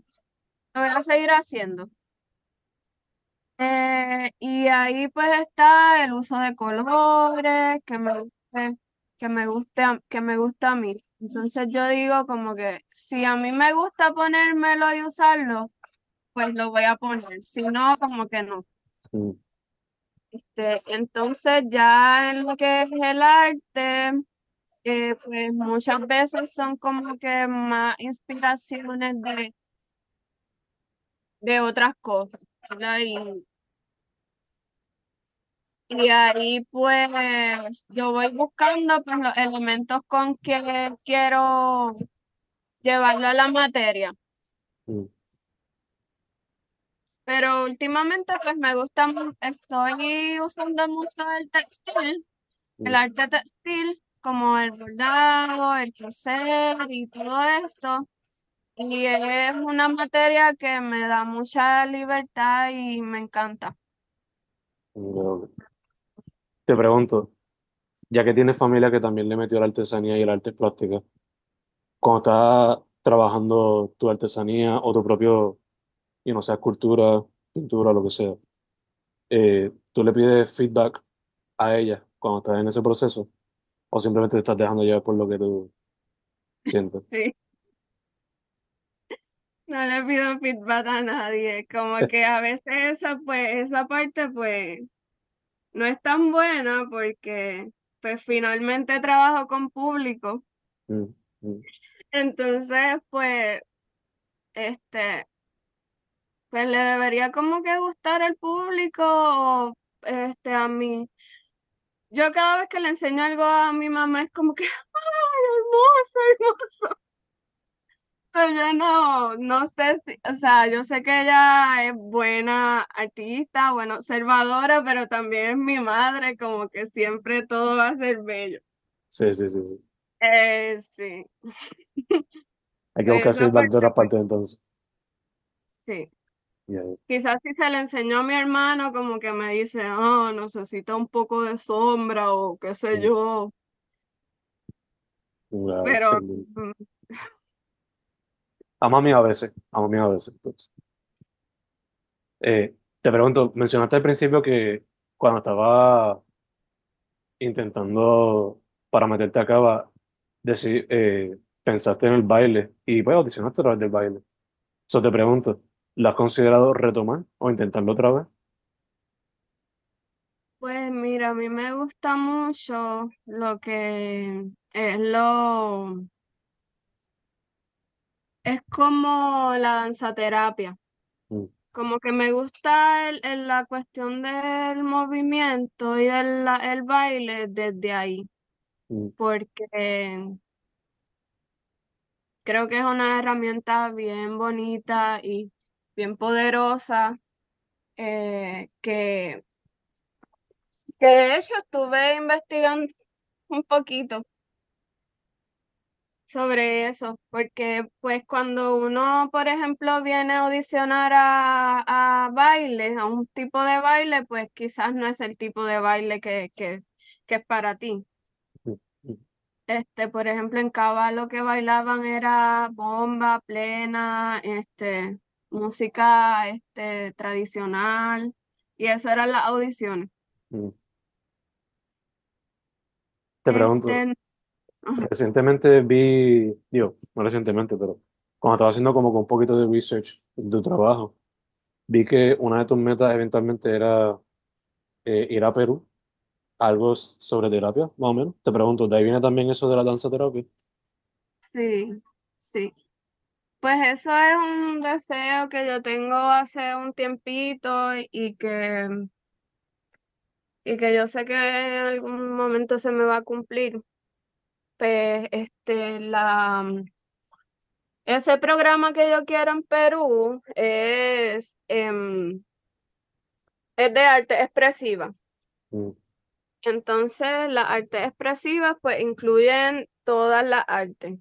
lo 0.75 0.81
voy 0.81 0.89
a 0.91 1.01
seguir 1.03 1.31
haciendo. 1.31 1.89
Eh, 3.59 4.31
y 4.39 4.67
ahí 4.67 5.07
pues 5.09 5.27
está 5.41 6.03
el 6.03 6.13
uso 6.13 6.37
de 6.39 6.55
colores 6.55 7.81
que 7.85 7.97
me 7.97 8.19
guste, 8.21 8.77
que 9.17 9.29
me 9.29 9.47
guste, 9.47 9.83
que 10.09 10.21
me 10.21 10.37
gusta 10.37 10.71
a 10.71 10.75
mí. 10.75 11.03
Entonces 11.19 11.67
yo 11.69 11.87
digo 11.87 12.25
como 12.27 12.55
que 12.55 12.81
si 12.93 13.25
a 13.25 13.35
mí 13.35 13.51
me 13.51 13.73
gusta 13.73 14.13
ponérmelo 14.13 14.93
y 14.95 15.03
usarlo, 15.03 15.71
pues 16.33 16.53
lo 16.55 16.71
voy 16.71 16.85
a 16.85 16.97
poner. 16.97 17.43
Si 17.43 17.63
no, 17.63 17.97
como 17.99 18.27
que 18.29 18.43
no. 18.43 18.65
mm, 19.13 19.31
Este, 20.31 20.81
entonces 20.87 21.63
ya 21.69 22.31
en 22.31 22.43
lo 22.43 22.55
que 22.57 22.83
es 22.83 22.89
el 22.91 23.21
arte, 23.21 24.11
eh, 24.85 25.15
pues 25.25 25.53
muchas 25.53 26.07
veces 26.07 26.53
son 26.53 26.77
como 26.77 27.17
que 27.19 27.47
más 27.47 27.95
inspiraciones 27.99 29.21
de, 29.21 29.53
de 31.41 31.59
otras 31.61 31.93
cosas, 32.01 32.39
¿verdad? 32.69 32.99
Y 32.99 33.45
Y 35.89 36.09
ahí 36.09 36.65
pues 36.71 37.85
yo 37.89 38.11
voy 38.11 38.29
buscando 38.35 39.01
pues 39.03 39.17
los 39.19 39.37
elementos 39.37 40.01
con 40.07 40.35
que 40.37 40.93
quiero 41.05 41.97
llevarlo 42.83 43.27
a 43.27 43.33
la 43.35 43.49
materia. 43.49 44.13
mm, 44.87 45.07
Pero 47.25 47.63
últimamente 47.65 48.33
pues 48.41 48.55
me 48.57 48.73
gusta, 48.75 49.07
estoy 49.41 50.39
usando 50.39 50.87
mucho 50.87 51.29
el 51.39 51.49
textil, 51.51 52.25
el 52.83 52.95
mm, 52.95 52.95
arte 52.95 53.27
textil, 53.29 54.01
como 54.21 54.59
el 54.59 54.71
bordado, 54.71 55.77
el 55.77 55.93
coser 55.93 56.77
y 56.89 57.07
todo 57.07 57.43
esto. 57.65 58.07
Y 58.79 59.05
es 59.07 59.55
una 59.55 59.89
materia 59.89 60.53
que 60.53 60.79
me 60.79 61.07
da 61.07 61.23
mucha 61.23 61.83
libertad 61.87 62.69
y 62.69 63.01
me 63.01 63.17
encanta. 63.17 63.75
Te 66.63 66.75
pregunto, 66.75 67.31
ya 68.09 68.23
que 68.23 68.35
tienes 68.35 68.55
familia 68.55 68.91
que 68.91 68.99
también 68.99 69.29
le 69.29 69.35
metió 69.35 69.59
la 69.59 69.65
artesanía 69.65 70.15
y 70.15 70.21
el 70.21 70.29
arte 70.29 70.53
plástica, 70.53 71.01
cuando 71.99 72.17
estás 72.19 72.85
trabajando 73.01 73.93
tu 73.97 74.11
artesanía 74.11 74.77
o 74.77 74.93
tu 74.93 75.03
propio, 75.03 75.57
y 76.23 76.31
no 76.31 76.43
sea 76.43 76.55
escultura, 76.55 77.23
pintura, 77.53 77.93
lo 77.93 78.03
que 78.03 78.11
sea, 78.11 78.35
eh, 79.31 79.71
¿tú 79.91 80.03
le 80.03 80.13
pides 80.13 80.55
feedback 80.55 81.03
a 81.57 81.77
ella 81.77 82.05
cuando 82.19 82.39
estás 82.39 82.59
en 82.59 82.67
ese 82.67 82.83
proceso? 82.83 83.27
¿O 83.89 83.99
simplemente 83.99 84.35
te 84.35 84.39
estás 84.39 84.57
dejando 84.57 84.83
llevar 84.83 85.01
por 85.01 85.15
lo 85.15 85.27
que 85.27 85.39
tú 85.39 85.71
sientes? 86.63 87.07
Sí. 87.11 87.33
No 89.67 89.85
le 89.85 90.03
pido 90.03 90.39
feedback 90.39 90.87
a 90.87 91.01
nadie, 91.01 91.67
como 91.69 92.07
que 92.07 92.23
a 92.25 92.39
veces 92.41 92.61
esa 92.65 93.19
pues, 93.25 93.55
esa 93.55 93.85
parte 93.85 94.29
pues 94.29 94.79
no 95.73 95.85
es 95.85 96.01
tan 96.01 96.31
buena 96.31 96.85
porque 96.89 97.69
pues 98.01 98.23
finalmente 98.23 98.99
trabajo 98.99 99.47
con 99.47 99.69
público, 99.69 100.43
Mm, 100.89 101.13
mm, 101.41 101.61
entonces 102.11 102.95
pues 103.09 103.61
este 104.53 105.27
pues 106.49 106.67
le 106.67 106.77
debería 106.77 107.31
como 107.31 107.61
que 107.63 107.77
gustar 107.77 108.21
el 108.21 108.35
público 108.37 109.03
o 109.05 109.73
este 110.03 110.53
a 110.53 110.67
mí. 110.67 111.09
Yo 112.09 112.31
cada 112.31 112.57
vez 112.57 112.67
que 112.69 112.79
le 112.79 112.89
enseño 112.89 113.23
algo 113.23 113.43
a 113.43 113.73
mi 113.73 113.89
mamá 113.89 114.23
es 114.23 114.31
como 114.31 114.55
que 114.55 114.63
¡ay, 114.93 115.43
hermoso, 115.57 116.19
hermoso! 116.31 116.99
Yo 118.55 118.73
no, 118.73 119.35
no 119.37 119.67
sé 119.69 120.01
si, 120.05 120.19
o 120.23 120.35
sea, 120.37 120.67
yo 120.67 120.83
sé 120.83 121.01
que 121.03 121.21
ella 121.21 121.87
es 121.87 121.95
buena 121.95 122.81
artista, 122.81 123.71
buena 123.71 123.95
observadora, 123.95 124.83
pero 124.83 125.07
también 125.07 125.51
es 125.51 125.57
mi 125.57 125.79
madre, 125.79 126.37
como 126.37 126.69
que 126.69 126.85
siempre 126.85 127.45
todo 127.45 127.77
va 127.77 127.89
a 127.89 127.97
ser 127.97 128.21
bello. 128.23 128.59
Sí, 129.07 129.33
sí, 129.33 129.49
sí, 129.49 129.65
sí. 129.65 129.83
Eh, 130.19 130.81
sí, 130.95 131.25
Hay 132.95 133.05
que 133.05 133.11
buscar 133.11 133.35
feedback 133.35 133.69
de 133.69 133.79
parte, 133.79 133.79
pues 133.79 133.93
partes 133.93 134.19
entonces. 134.19 134.63
sí. 135.85 136.09
Quizás 137.07 137.37
si 137.43 137.53
se 137.53 137.69
le 137.69 137.79
enseñó 137.79 138.19
a 138.19 138.23
mi 138.23 138.33
hermano, 138.33 138.91
como 138.91 139.19
que 139.19 139.31
me 139.31 139.53
dice, 139.53 139.89
oh, 139.89 140.33
necesita 140.33 140.95
un 140.95 141.07
poco 141.07 141.43
de 141.43 141.57
sombra 141.57 142.33
o 142.33 142.57
qué 142.57 142.75
sé 142.75 142.99
yo, 143.01 143.53
pero 145.83 146.11
A 148.79 148.89
mami 148.89 149.11
a 149.11 149.21
veces, 149.21 149.53
a 149.71 149.81
mami 149.81 149.97
a 149.97 150.07
veces. 150.07 150.33
entonces. 150.35 150.73
Eh, 152.39 152.75
te 153.01 153.11
pregunto, 153.11 153.51
mencionaste 153.55 153.95
al 153.95 154.01
principio 154.01 154.41
que 154.41 154.85
cuando 155.17 155.39
estaba 155.39 156.21
intentando 157.39 158.61
para 158.89 159.07
meterte 159.07 159.39
acá, 159.39 159.89
decir, 160.43 160.85
eh, 160.89 161.37
pensaste 161.63 162.07
en 162.07 162.13
el 162.13 162.23
baile 162.23 162.73
y 162.85 163.03
pues 163.03 163.15
audicionaste 163.15 163.61
a 163.61 163.63
través 163.63 163.79
del 163.79 163.89
baile. 163.89 164.21
Eso 164.87 165.01
te 165.01 165.11
pregunto, 165.11 165.61
¿lo 165.95 166.09
has 166.09 166.15
considerado 166.15 166.73
retomar 166.73 167.23
o 167.39 167.49
intentarlo 167.51 167.91
otra 167.93 168.11
vez? 168.11 168.27
pues 170.59 170.91
mira, 170.91 171.29
a 171.29 171.33
mí 171.33 171.49
me 171.49 171.73
gusta 171.73 172.15
mucho 172.17 173.09
lo 173.25 173.59
que 173.59 174.49
es 174.73 174.99
lo 174.99 176.03
Es 178.47 178.61
como 178.69 179.53
la 179.57 179.75
danzaterapia, 179.75 180.77
Mm, 181.29 181.47
como 181.71 181.99
que 181.99 182.11
me 182.11 182.31
gusta 182.33 183.09
el, 183.09 183.21
el- 183.25 183.47
la 183.47 183.65
cuestión 183.65 184.21
del 184.23 184.83
movimiento 184.83 185.99
y 185.99 186.05
del 186.07 186.45
la- 186.45 186.57
el 186.73 186.83
baile 186.83 187.47
desde 187.49 187.93
ahí. 187.93 188.27
mm, 188.89 189.09
porque 189.17 189.65
creo 192.43 192.67
que 192.67 192.79
es 192.79 192.85
una 192.85 193.19
herramienta 193.19 193.89
bien 193.91 194.37
bonita 194.37 195.19
y 195.23 195.51
bien 195.95 196.17
poderosa 196.17 197.19
eh, 197.97 198.69
que, 198.81 199.43
que 200.99 201.05
de 201.07 201.37
hecho 201.37 201.53
estuve 201.57 202.15
investigando 202.15 202.91
un 203.49 203.63
poquito 203.63 204.23
sobre 206.27 206.87
eso, 206.87 207.19
porque 207.29 207.87
pues 208.01 208.23
cuando 208.25 208.75
uno, 208.75 209.29
por 209.31 209.47
ejemplo, 209.47 210.03
viene 210.03 210.33
a 210.33 210.39
audicionar 210.39 211.13
a, 211.13 212.25
a 212.25 212.29
baile, 212.31 212.95
a 212.97 213.05
un 213.05 213.27
tipo 213.27 213.63
de 213.63 213.79
baile, 213.79 214.25
pues 214.25 214.49
quizás 214.53 214.93
no 214.93 215.07
es 215.07 215.21
el 215.21 215.37
tipo 215.37 215.63
de 215.63 215.79
baile 215.79 216.19
que, 216.19 216.49
que, 216.55 216.79
que 217.27 217.35
es 217.35 217.45
para 217.45 217.75
ti. 217.77 218.05
Este, 219.67 220.07
por 220.07 220.27
ejemplo, 220.27 220.59
en 220.59 220.69
Cava 220.69 221.11
lo 221.11 221.27
que 221.27 221.41
bailaban 221.41 222.05
era 222.05 222.69
bomba 222.71 223.41
plena, 223.45 224.39
este, 224.43 225.19
música 225.49 226.47
este, 226.47 227.13
tradicional, 227.13 228.33
y 228.77 228.87
eso 228.87 229.09
eran 229.09 229.31
las 229.31 229.45
audiciones. 229.45 230.09
Te 233.43 233.53
pregunto, 233.53 233.89
Este, 233.89 234.13
ajá, 234.83 235.07
recientemente 235.09 235.81
vi, 235.81 236.53
digo, 236.71 236.97
no 237.15 237.23
recientemente, 237.23 237.77
pero 237.77 238.01
cuando 238.39 238.55
estaba 238.55 238.71
haciendo 238.71 238.93
como 238.93 239.11
con 239.11 239.21
un 239.21 239.27
poquito 239.27 239.57
de 239.59 239.67
research 239.73 240.21
de 240.35 240.49
tu 240.49 240.61
trabajo, 240.61 241.15
vi 241.87 242.05
que 242.05 242.37
una 242.39 242.59
de 242.59 242.65
tus 242.65 242.77
metas 242.79 243.13
eventualmente 243.13 243.75
era 243.75 244.19
eh, 245.05 245.27
ir 245.31 245.43
a 245.45 245.53
Perú, 245.53 245.87
algo 246.59 246.95
sobre 246.95 247.49
terapia, 247.49 247.85
más 247.97 248.11
o 248.11 248.15
menos. 248.15 248.35
Te 248.43 248.51
pregunto, 248.51 248.87
¿de 248.87 248.97
ahí 248.97 249.03
viene 249.05 249.21
también 249.21 249.49
eso 249.51 249.69
de 249.69 249.77
la 249.77 249.83
danza 249.85 250.09
terapia? 250.11 250.45
sí, 251.53 252.01
sí. 252.37 252.73
Pues 253.61 253.77
eso 254.01 254.11
es 254.15 254.35
un 254.37 254.81
deseo 254.81 255.49
que 255.49 255.67
yo 255.67 255.81
tengo 255.83 256.15
hace 256.15 256.75
un 256.75 256.93
tiempito 256.93 257.95
y 257.97 258.35
que, 258.37 258.87
y 260.63 260.77
que 260.77 260.93
yo 260.95 261.07
sé 261.07 261.25
que 261.25 261.33
en 261.33 261.85
algún 261.87 262.31
momento 262.35 262.79
se 262.79 262.91
me 262.91 263.05
va 263.05 263.17
a 263.17 263.21
cumplir. 263.23 263.81
Pues 264.77 265.27
este, 265.31 265.99
la, 265.99 266.63
ese 268.05 268.37
programa 268.37 268.93
que 268.93 269.09
yo 269.11 269.25
quiero 269.25 269.51
en 269.51 269.63
Perú 269.63 270.41
es, 270.55 271.57
em, 271.67 272.43
es 273.75 273.93
de 273.93 273.99
arte 274.01 274.41
expresiva. 274.41 275.11
Mm, 275.71 275.91
Entonces, 276.63 277.49
las 277.49 277.65
artes 277.69 278.07
expresivas 278.07 278.77
pues 278.81 278.99
incluyen 279.01 279.87
todas 280.03 280.45
las 280.45 280.63
artes. 280.67 281.19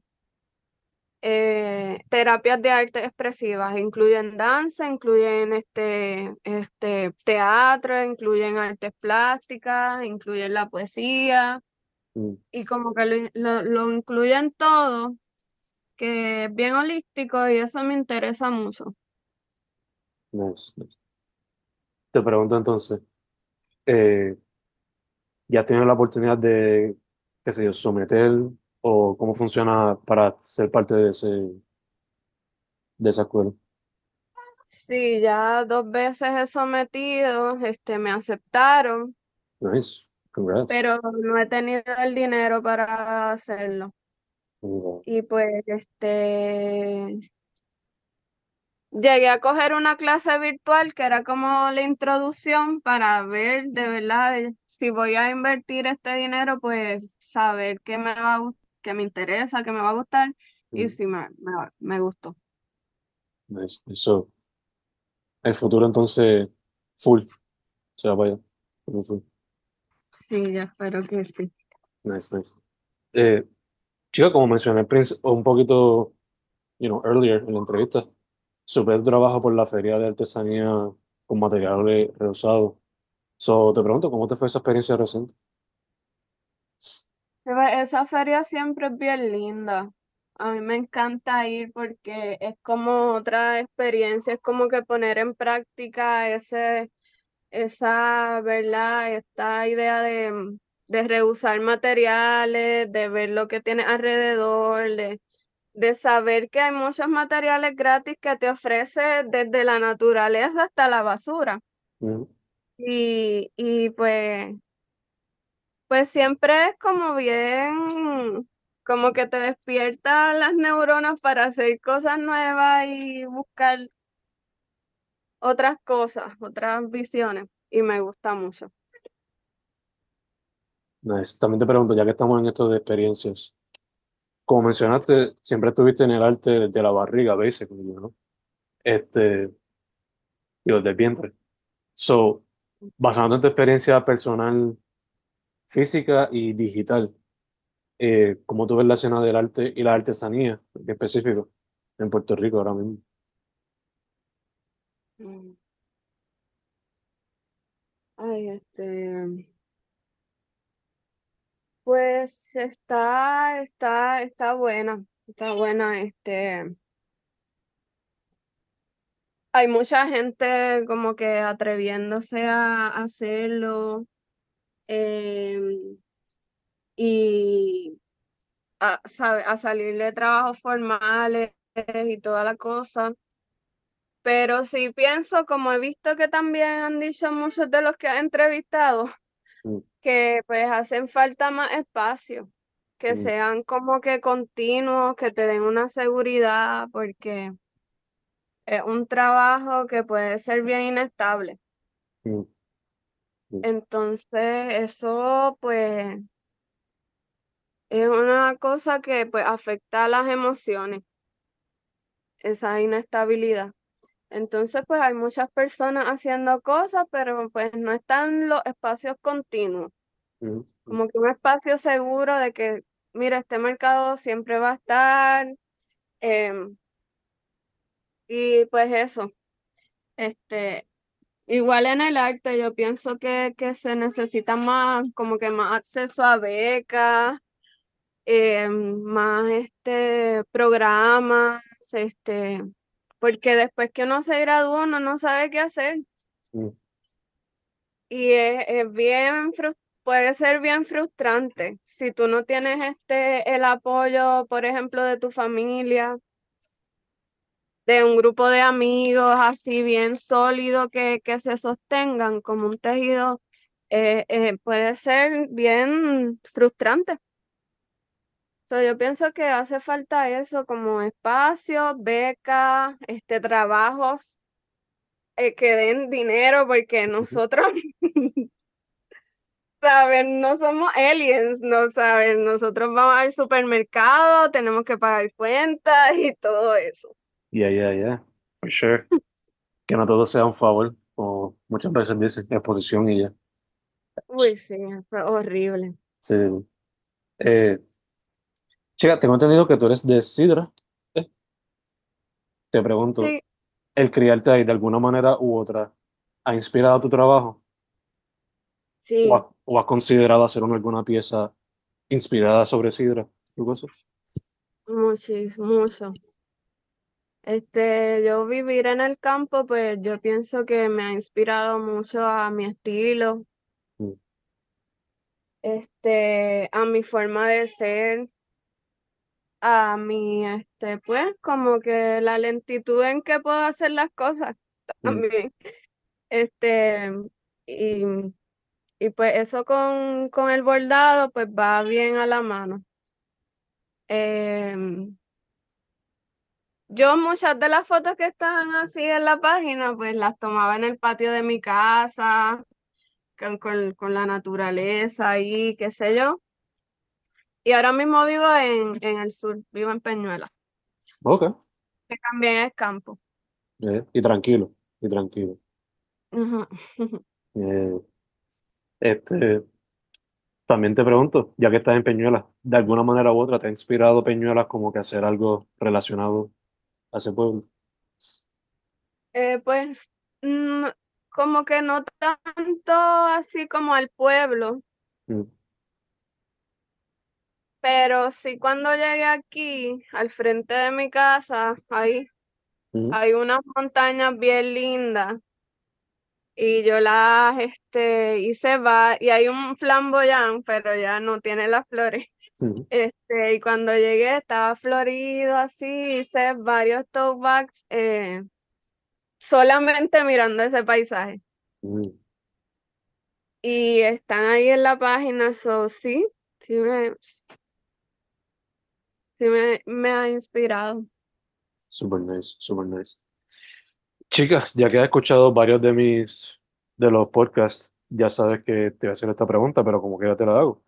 Eh, 1.23 1.99
terapias 2.09 2.63
de 2.63 2.71
arte 2.71 3.05
expresivas 3.05 3.77
incluyen 3.79 4.37
danza, 4.37 4.87
incluyen 4.87 5.55
este, 5.55 6.33
este 6.45 7.13
teatro, 7.25 8.05
incluyen 8.05 8.59
artes 8.59 8.93
plásticas, 9.01 10.05
incluyen 10.05 10.55
la 10.55 10.69
poesía 10.69 11.61
mm, 12.17 12.37
y 12.53 12.65
como 12.65 12.95
que 12.95 13.07
lo, 13.07 13.31
lo, 13.35 13.63
lo 13.63 13.93
incluyen 13.93 14.53
todo, 14.53 15.17
que 15.97 16.47
es 16.47 16.55
bien 16.55 16.75
holístico 16.75 17.49
y 17.49 17.59
eso 17.59 17.83
me 17.85 17.95
interesa 17.95 18.51
mucho. 18.51 18.95
nice, 20.33 20.73
nice. 20.77 20.97
Te 22.13 22.23
pregunto 22.23 22.57
entonces, 22.57 23.03
eh, 23.87 24.37
¿ya 25.49 25.61
has 25.61 25.67
tenido 25.67 25.87
la 25.87 25.95
oportunidad 25.95 26.39
de, 26.39 26.97
qué 27.45 27.53
sé 27.53 27.65
yo, 27.65 27.73
someter 27.73 28.31
o 28.81 29.17
cómo 29.17 29.35
funciona 29.35 29.97
para 30.07 30.37
ser 30.39 30.71
parte 30.71 30.95
de 30.95 31.11
ese, 31.11 31.29
de 32.99 33.11
esa 33.11 33.23
escuela? 33.23 33.53
Sí, 34.69 35.21
ya 35.21 35.65
dos 35.65 35.91
veces 35.91 36.29
he 36.37 36.47
sometido, 36.47 37.57
este, 37.65 37.99
me 37.99 38.11
aceptaron, 38.13 39.17
Nice, 39.61 40.06
congrats. 40.37 40.73
pero 40.73 41.01
no 41.01 41.39
he 41.39 41.47
tenido 41.47 41.83
el 41.99 42.15
dinero 42.15 42.63
para 42.63 43.33
hacerlo. 43.33 43.93
Y 45.05 45.23
pues, 45.23 45.65
este, 45.67 47.31
llegué 48.91 49.29
a 49.29 49.41
coger 49.41 49.75
una 49.75 49.97
clase 49.97 50.39
virtual 50.39 50.95
que 50.95 51.05
era 51.05 51.25
como 51.25 51.71
la 51.71 51.83
introducción 51.83 52.81
para 52.81 53.23
ver 53.23 53.67
de 53.69 53.89
verdad 53.89 54.39
eh, 54.39 54.55
si 54.67 54.91
voy 54.91 55.15
a 55.15 55.31
invertir 55.31 55.87
este 55.87 56.15
dinero, 56.15 56.59
pues 56.61 57.17
saber 57.19 57.81
qué 57.83 57.99
me 57.99 58.15
va 58.15 58.37
a, 58.37 58.51
qué 58.83 58.95
me 58.95 59.03
interesa, 59.03 59.63
qué 59.63 59.73
me 59.73 59.81
va 59.81 59.91
a 59.91 59.95
gustar 59.95 60.35
y 60.73 60.87
mm, 60.87 60.89
si 60.89 61.07
me, 61.07 61.29
me, 61.39 61.53
me 61.79 62.01
gustó. 62.01 62.37
Nice. 63.49 63.83
Eso, 63.87 64.29
el 65.43 65.55
futuro 65.55 65.87
entonces, 65.87 66.49
full, 66.97 67.23
se 67.95 68.09
va 68.09 68.17
para 68.17 68.31
allá. 68.31 68.41
Full, 68.85 69.05
full. 69.05 69.36
Sí, 70.19 70.53
ya 70.53 70.65
espero 70.65 71.03
que 71.03 71.25
sí. 71.25 71.53
Nice, 72.05 72.37
nice. 72.37 72.55
Eh, 73.13 73.45
chica, 74.13 74.33
como 74.33 74.47
mencioné 74.47 74.87
un 75.23 75.43
poquito, 75.43 76.15
you 76.79 76.89
know, 76.89 77.03
earlier 77.05 77.45
en 77.47 77.53
la 77.53 77.59
entrevista, 77.61 78.05
supe 78.65 78.97
tu 78.97 79.05
trabajo 79.05 79.43
por 79.43 79.55
la 79.55 79.67
feria 79.67 79.99
de 79.99 80.09
artesanía 80.09 80.71
con 81.27 81.41
materiales 81.41 82.17
reusados. 82.19 82.75
So, 83.37 83.73
te 83.73 83.83
pregunto, 83.83 84.11
¿cómo 84.11 84.27
te 84.27 84.37
fue 84.37 84.47
esa 84.47 84.59
experiencia 84.59 84.97
reciente? 84.97 85.35
Esa 87.45 88.07
feria 88.07 88.43
siempre 88.43 88.89
es 88.89 88.99
bien 88.99 89.31
linda. 89.31 89.93
A 90.39 90.51
mí 90.51 90.61
me 90.61 90.77
encanta 90.77 91.47
ir 91.49 91.73
porque 91.73 92.37
es 92.41 92.55
como 92.63 93.13
otra 93.13 93.61
experiencia, 93.61 94.35
es 94.35 94.41
como 94.41 94.69
que 94.69 94.83
poner 94.83 95.19
en 95.19 95.35
práctica 95.35 96.29
ese, 96.29 96.91
esa, 97.51 98.41
¿verdad? 98.43 99.15
Esta 99.17 99.69
idea 99.69 100.03
de, 100.03 100.59
de 100.89 101.03
reusar 101.09 101.61
materiales, 101.61 102.91
de 102.93 103.09
ver 103.09 103.31
lo 103.31 103.49
que 103.49 103.61
tiene 103.61 103.83
alrededor, 103.85 104.89
de, 104.97 105.21
de 105.75 105.95
saber 105.97 106.51
que 106.51 106.61
hay 106.61 106.73
muchos 106.73 107.09
materiales 107.09 107.77
gratis 107.77 108.17
que 108.21 108.37
te 108.37 108.51
ofrece 108.51 109.03
desde 109.29 109.65
la 109.65 109.79
naturaleza 109.81 110.65
hasta 110.65 110.89
la 110.89 111.03
basura. 111.03 111.61
Mm, 112.01 112.27
Y, 112.79 113.51
y 113.57 113.91
pues 113.91 114.57
pues 115.89 116.09
siempre 116.09 116.71
es 116.71 116.77
como 116.79 117.15
bien, 117.15 118.49
como 118.85 119.13
que 119.13 119.27
te 119.27 119.39
despierta 119.39 120.33
las 120.35 120.55
neuronas 120.55 121.21
para 121.21 121.45
hacer 121.47 121.81
cosas 121.81 122.19
nuevas 122.19 122.87
y 122.89 123.25
buscar 123.25 123.89
otras 125.47 125.79
cosas, 125.85 126.35
otras 126.41 126.91
visiones. 126.91 127.49
Y 127.71 127.83
me 127.83 128.01
gusta 128.01 128.35
mucho. 128.35 128.71
Nice. 131.03 131.39
También 131.39 131.61
te 131.61 131.67
pregunto, 131.67 131.95
ya 131.95 132.05
que 132.05 132.11
estamos 132.11 132.41
en 132.41 132.47
esto 132.47 132.69
de 132.69 132.79
experiencias, 132.79 133.55
como 134.45 134.63
mencionaste, 134.63 135.35
siempre 135.43 135.71
estuviste 135.71 136.05
en 136.05 136.13
el 136.13 136.23
arte 136.23 136.51
desde 136.51 136.83
la 136.83 136.93
barriga, 136.93 137.35
basically, 137.35 137.83
¿no? 137.83 138.15
Este, 138.85 139.51
digo, 140.65 140.81
del 140.81 140.95
vientre. 140.95 141.35
So, 141.95 142.45
basándote 142.97 143.37
en 143.37 143.41
tu 143.43 143.49
experiencia 143.49 144.05
personal, 144.05 144.77
física 145.67 146.29
y 146.31 146.53
digital, 146.53 147.15
eh, 147.99 148.43
¿cómo 148.47 148.67
tú 148.67 148.77
ves 148.77 148.87
la 148.87 148.95
escena 148.95 149.21
del 149.21 149.37
arte 149.37 149.73
y 149.75 149.83
la 149.83 149.95
artesanía, 149.95 150.61
en 150.75 150.91
específico, 150.91 151.51
en 151.99 152.11
Puerto 152.11 152.37
Rico 152.37 152.59
ahora 152.59 152.75
mismo? 152.75 152.99
Mm. 155.21 155.57
Ay, 158.19 158.49
este, 158.51 159.47
pues 161.85 162.55
está, 162.57 163.63
está, 163.63 164.23
está 164.23 164.55
buena, 164.55 165.05
está 165.29 165.53
buena, 165.53 166.03
este, 166.03 166.77
hay 169.53 169.69
mucha 169.69 170.07
gente 170.09 170.85
como 170.87 171.17
que 171.17 171.39
atreviéndose 171.41 172.45
a 172.47 172.89
hacerlo, 172.89 174.07
em, 174.89 175.99
y 176.97 177.99
a, 178.81 179.01
sabe, 179.07 179.43
a 179.47 179.57
salir 179.57 179.99
de 179.99 180.13
trabajos 180.13 180.61
formales 180.61 181.53
y 182.07 182.19
toda 182.21 182.45
la 182.45 182.57
cosa. 182.57 183.15
Pero 184.27 184.65
sí 184.65 184.91
pienso, 184.91 185.47
como 185.47 185.73
he 185.73 185.79
visto 185.79 186.17
que 186.17 186.27
también 186.27 186.69
han 186.69 186.99
dicho 186.99 187.31
muchos 187.31 187.71
de 187.71 187.81
los 187.81 187.97
que 187.97 188.09
he 188.09 188.19
entrevistado, 188.19 189.05
Mm, 189.65 189.79
que 190.01 190.41
pues 190.49 190.67
hacen 190.69 191.09
falta 191.09 191.53
más 191.53 191.71
espacio, 191.71 192.51
que 192.99 193.13
mm, 193.13 193.23
sean 193.23 193.63
como 193.63 194.01
que 194.01 194.21
continuos, 194.21 195.15
que 195.15 195.31
te 195.31 195.47
den 195.47 195.63
una 195.63 195.89
seguridad, 195.89 196.89
porque 196.91 197.53
es 198.67 198.83
un 198.83 199.07
trabajo 199.07 199.87
que 199.87 200.03
puede 200.03 200.41
ser 200.41 200.63
bien 200.63 200.81
inestable. 200.83 201.61
mm. 202.25 202.47
Entonces, 203.63 204.75
eso 204.91 205.57
pues 205.61 206.19
es 207.91 208.09
una 208.09 208.57
cosa 208.59 209.01
que 209.01 209.27
pues 209.27 209.45
afecta 209.47 210.05
a 210.05 210.09
las 210.09 210.29
emociones, 210.29 211.03
esa 212.41 212.81
inestabilidad. 212.81 213.73
Entonces, 214.31 214.83
pues 214.87 215.01
hay 215.01 215.15
muchas 215.15 215.51
personas 215.53 216.07
haciendo 216.07 216.61
cosas, 216.61 217.05
pero 217.11 217.49
pues 217.51 217.73
no 217.75 217.93
están 217.93 218.49
los 218.49 218.61
espacios 218.65 219.17
continuos, 219.23 219.93
Mm, 220.41 220.61
como 220.85 221.09
que 221.09 221.19
un 221.19 221.31
espacio 221.31 221.79
seguro 221.79 222.37
de 222.37 222.53
que, 222.53 222.83
mira, 223.15 223.39
este 223.39 223.59
mercado 223.59 224.17
siempre 224.19 224.59
va 224.59 224.73
a 224.73 224.75
estar. 224.77 225.49
em, 226.23 226.77
y 228.29 228.67
pues 228.67 228.93
eso, 228.93 229.33
este, 230.17 230.87
igual 231.49 231.87
en 231.87 232.03
el 232.03 232.17
arte 232.19 232.59
yo 232.59 232.75
pienso 232.75 233.19
que, 233.19 233.55
que 233.59 233.75
se 233.77 233.97
necesita 233.97 234.57
más, 234.57 235.07
como 235.15 235.39
que 235.39 235.51
más 235.51 235.79
acceso 235.79 236.25
a 236.25 236.39
becas, 236.39 237.39
em, 238.27 239.03
más 239.03 239.47
este 239.53 240.45
programas, 240.53 241.63
este, 241.93 242.63
porque 243.19 243.57
después 243.57 243.91
que 243.93 244.05
uno 244.05 244.23
se 244.23 244.41
gradúa 244.41 244.85
uno 244.85 245.01
no 245.01 245.19
sabe 245.19 245.51
qué 245.51 245.61
hacer. 245.61 246.01
Y 248.09 248.33
es, 248.33 248.65
es 248.69 248.93
bien 248.93 249.53
puede 250.05 250.35
ser 250.35 250.61
bien 250.61 250.87
frustrante 250.87 251.79
si 251.97 252.13
tú 252.13 252.29
no 252.29 252.45
tienes 252.45 252.79
este 252.81 253.55
el 253.55 253.65
apoyo, 253.65 254.47
por 254.47 254.65
ejemplo, 254.65 255.03
de 255.03 255.19
tu 255.19 255.31
familia, 255.31 256.19
de 257.87 258.05
un 258.05 258.17
grupo 258.17 258.49
de 258.49 258.61
amigos 258.61 259.33
así 259.37 259.83
bien 259.83 260.17
sólido 260.19 260.89
que, 260.91 261.21
que 261.25 261.41
se 261.41 261.57
sostengan 261.57 262.41
como 262.41 262.67
un 262.67 262.79
tejido, 262.79 263.41
eh, 263.91 264.27
eh, 264.29 264.59
puede 264.63 264.97
ser 264.97 265.49
bien 265.51 266.41
frustrante. 266.53 267.19
So, 268.69 268.83
yo 268.83 268.99
pienso 268.99 269.33
que 269.33 269.45
hace 269.45 269.79
falta 269.81 270.29
eso 270.29 270.67
como 270.67 271.01
espacios, 271.01 271.95
becas, 271.99 272.97
este, 273.07 273.41
trabajos 273.41 274.39
eh, 275.37 275.55
que 275.55 275.77
den 275.77 276.11
dinero, 276.11 276.67
porque 276.67 277.07
nosotros 277.07 277.69
saben, 279.81 280.41
no 280.41 280.59
somos 280.59 280.91
aliens, 280.97 281.61
no 281.61 281.91
saben, 281.93 282.45
nosotros 282.45 282.93
vamos 282.93 283.15
al 283.17 283.33
supermercado, 283.33 284.51
tenemos 284.51 284.85
que 284.85 284.99
pagar 284.99 285.33
cuentas 285.35 286.13
y 286.17 286.35
todo 286.35 286.75
eso. 286.75 287.15
Yeah, 287.53 287.71
yeah, 287.71 287.93
yeah. 287.93 288.25
For 288.61 288.71
sure. 288.71 289.07
Que 289.87 289.97
no 289.97 290.07
todo 290.07 290.27
sea 290.27 290.45
un 290.45 290.55
favor, 290.55 290.97
como 291.15 291.57
muchas 291.69 291.93
veces 291.93 292.19
dicen, 292.19 292.47
exposición 292.51 293.09
y 293.09 293.23
ya. 293.23 293.33
Uy, 294.27 294.57
sí, 294.57 294.77
fue 295.09 295.23
horrible. 295.23 295.95
Sí. 296.19 296.35
Eh, 297.39 297.79
chica, 298.97 299.19
tengo 299.19 299.35
entendido 299.35 299.67
que 299.67 299.77
tú 299.77 299.87
eres 299.87 300.07
de 300.07 300.21
Sidra. 300.23 300.71
Eh, 301.15 301.29
Te 302.71 302.83
pregunto, 302.83 303.23
Sí, 303.23 303.41
¿el 303.95 304.11
criarte 304.11 304.51
ahí 304.51 304.65
de 304.65 304.73
alguna 304.73 304.99
manera 304.99 305.37
u 305.39 305.57
otra 305.57 305.93
ha 306.45 306.55
inspirado 306.55 307.01
tu 307.01 307.09
trabajo? 307.09 307.63
sí, 309.01 309.29
¿O, 309.29 309.35
ha- 309.37 309.51
o 309.65 309.79
has 309.79 309.87
considerado 309.87 310.45
hacer 310.45 310.63
una- 310.63 310.75
alguna 310.75 311.03
pieza 311.05 311.53
inspirada 312.09 312.67
sobre 312.67 312.91
Sidra? 312.91 313.27
Muchísimo, 314.87 315.67
mucho. 315.67 316.13
Este, 317.43 318.25
yo 318.27 318.45
vivir 318.47 318.87
en 318.89 319.01
el 319.01 319.19
campo, 319.19 319.67
pues 319.67 319.99
yo 320.03 320.21
pienso 320.21 320.67
que 320.67 320.89
me 320.89 321.05
ha 321.05 321.13
inspirado 321.13 321.79
mucho 321.79 322.25
a 322.25 322.51
mi 322.51 322.67
estilo, 322.67 323.45
Mm, 324.01 324.13
este, 325.63 326.69
a 326.73 326.85
mi 326.85 327.03
forma 327.03 327.49
de 327.49 327.69
ser, 327.69 328.29
a 329.61 329.97
mi, 329.97 330.47
este, 330.47 330.99
pues, 330.99 331.35
como 331.41 331.81
que 331.81 332.21
la 332.21 332.39
lentitud 332.39 333.03
en 333.05 333.23
que 333.23 333.41
puedo 333.41 333.59
hacer 333.59 333.91
las 333.93 334.11
cosas 334.15 334.57
mm, 335.03 335.29
también. 335.31 335.55
Este, 336.31 337.13
y, 337.67 338.05
y 338.99 339.11
pues 339.11 339.35
eso 339.37 339.65
con, 339.65 340.29
con 340.31 340.51
el 340.51 340.63
bordado, 340.63 341.31
pues 341.31 341.49
va 341.49 341.83
bien 341.83 342.17
a 342.17 342.27
la 342.27 342.43
mano. 342.43 342.85
Em, 344.09 345.17
yo 346.89 347.17
muchas 347.17 347.59
de 347.59 347.69
las 347.69 347.87
fotos 347.87 348.17
que 348.17 348.27
están 348.27 348.75
así 348.77 349.03
en 349.03 349.25
la 349.25 349.41
página, 349.41 349.95
pues 349.97 350.15
las 350.15 350.39
tomaba 350.39 350.77
en 350.77 350.85
el 350.85 350.99
patio 350.99 351.33
de 351.33 351.43
mi 351.43 351.61
casa, 351.61 352.65
con, 353.39 353.59
con, 353.59 353.95
con 353.95 354.15
la 354.15 354.27
naturaleza 354.27 355.31
ahí, 355.31 355.77
qué 355.77 355.91
sé 355.91 356.17
yo. 356.17 356.41
Y 357.67 357.73
ahora 357.73 357.93
mismo 357.93 358.25
vivo 358.25 358.47
en, 358.55 358.97
en 359.01 359.19
el 359.19 359.33
sur, 359.33 359.59
vivo 359.73 359.91
en 359.91 360.01
Peñuela, 360.01 360.47
Ok. 361.25 361.57
que 362.09 362.17
también 362.31 362.67
es 362.67 362.75
campo. 362.75 363.19
Eh, 363.81 364.05
y 364.13 364.23
tranquilo, 364.23 364.71
y 365.01 365.09
tranquilo. 365.09 365.59
Eh, 367.57 368.01
este, 369.01 369.65
también 370.67 370.95
te 370.95 371.03
pregunto, 371.05 371.55
ya 371.57 371.69
que 371.71 371.79
estás 371.79 371.97
en 371.97 372.05
Peñuelas, 372.05 372.45
¿de 372.63 372.77
alguna 372.77 373.03
manera 373.03 373.33
u 373.33 373.41
otra 373.41 373.59
te 373.59 373.67
ha 373.67 373.71
inspirado 373.71 374.23
Peñuelas 374.23 374.69
como 374.69 374.93
que 374.93 375.01
hacer 375.01 375.25
algo 375.25 375.67
relacionado 375.81 376.53
a 377.11 377.19
ese 377.19 377.33
pueblo? 377.33 377.65
Eh, 379.33 379.61
pues 379.65 379.99
mm, 380.43 380.85
como 381.31 381.65
que 381.65 381.83
no 381.83 382.05
tanto 382.21 382.93
así 382.93 383.67
como 383.67 383.93
al 383.93 384.09
pueblo, 384.11 384.83
Mm, 385.29 385.43
pero 387.87 388.33
sí 388.33 388.59
cuando 388.59 388.93
llegué 388.97 389.23
aquí, 389.25 390.05
al 390.11 390.29
frente 390.29 390.75
de 390.75 390.91
mi 390.91 391.09
casa, 391.09 391.77
ahí 391.89 392.27
mm, 392.93 393.15
hay 393.15 393.33
unas 393.33 393.61
montañas 393.77 394.37
bien 394.37 394.75
lindas 394.75 395.37
y 396.57 396.83
yo 396.83 396.99
las 396.99 397.57
este, 397.61 398.41
hice 398.41 398.79
va 398.79 399.17
y 399.21 399.31
hay 399.31 399.47
un 399.47 399.77
flamboyán, 399.77 400.65
pero 400.65 400.97
ya 400.97 401.21
no 401.21 401.41
tiene 401.41 401.69
las 401.69 401.87
flores. 401.87 402.27
mm, 402.59 402.87
Este, 402.91 403.55
y 403.55 403.61
cuando 403.61 403.93
llegué 403.95 404.37
estaba 404.39 404.75
florido 404.75 405.57
así, 405.57 405.87
hice 405.87 406.55
varios 406.55 407.07
tote 407.13 407.39
bags 407.39 407.87
eh, 407.91 408.43
solamente 409.39 410.25
mirando 410.25 410.65
ese 410.65 410.83
paisaje. 410.83 411.41
mm. 411.83 412.09
Y 413.63 414.01
están 414.01 414.45
ahí 414.47 414.71
en 414.71 414.83
la 414.83 414.99
página, 414.99 415.55
so 415.55 415.89
sí, 415.89 416.27
sí 416.61 416.75
me, 416.75 417.15
sí 419.39 419.45
me, 419.45 419.83
me 419.87 420.11
ha 420.11 420.29
inspirado. 420.29 421.05
Super 421.89 422.21
nice, 422.21 422.57
super 422.59 422.87
nice. 422.87 423.19
Chicas, 424.31 424.73
ya 424.75 424.89
que 424.89 424.99
has 424.99 425.05
escuchado 425.05 425.53
varios 425.53 425.81
de 425.81 425.93
mis 425.93 426.49
de 426.97 427.11
los 427.11 427.29
podcasts, 427.29 427.95
ya 428.09 428.31
sabes 428.31 428.65
que 428.65 428.91
te 428.91 429.07
voy 429.07 429.11
a 429.11 429.13
hacer 429.13 429.29
esta 429.29 429.47
pregunta, 429.47 429.85
pero 429.85 430.01
como 430.01 430.19
que 430.19 430.27
ya 430.27 430.37
te 430.37 430.47
la 430.47 430.59
hago. 430.59 430.83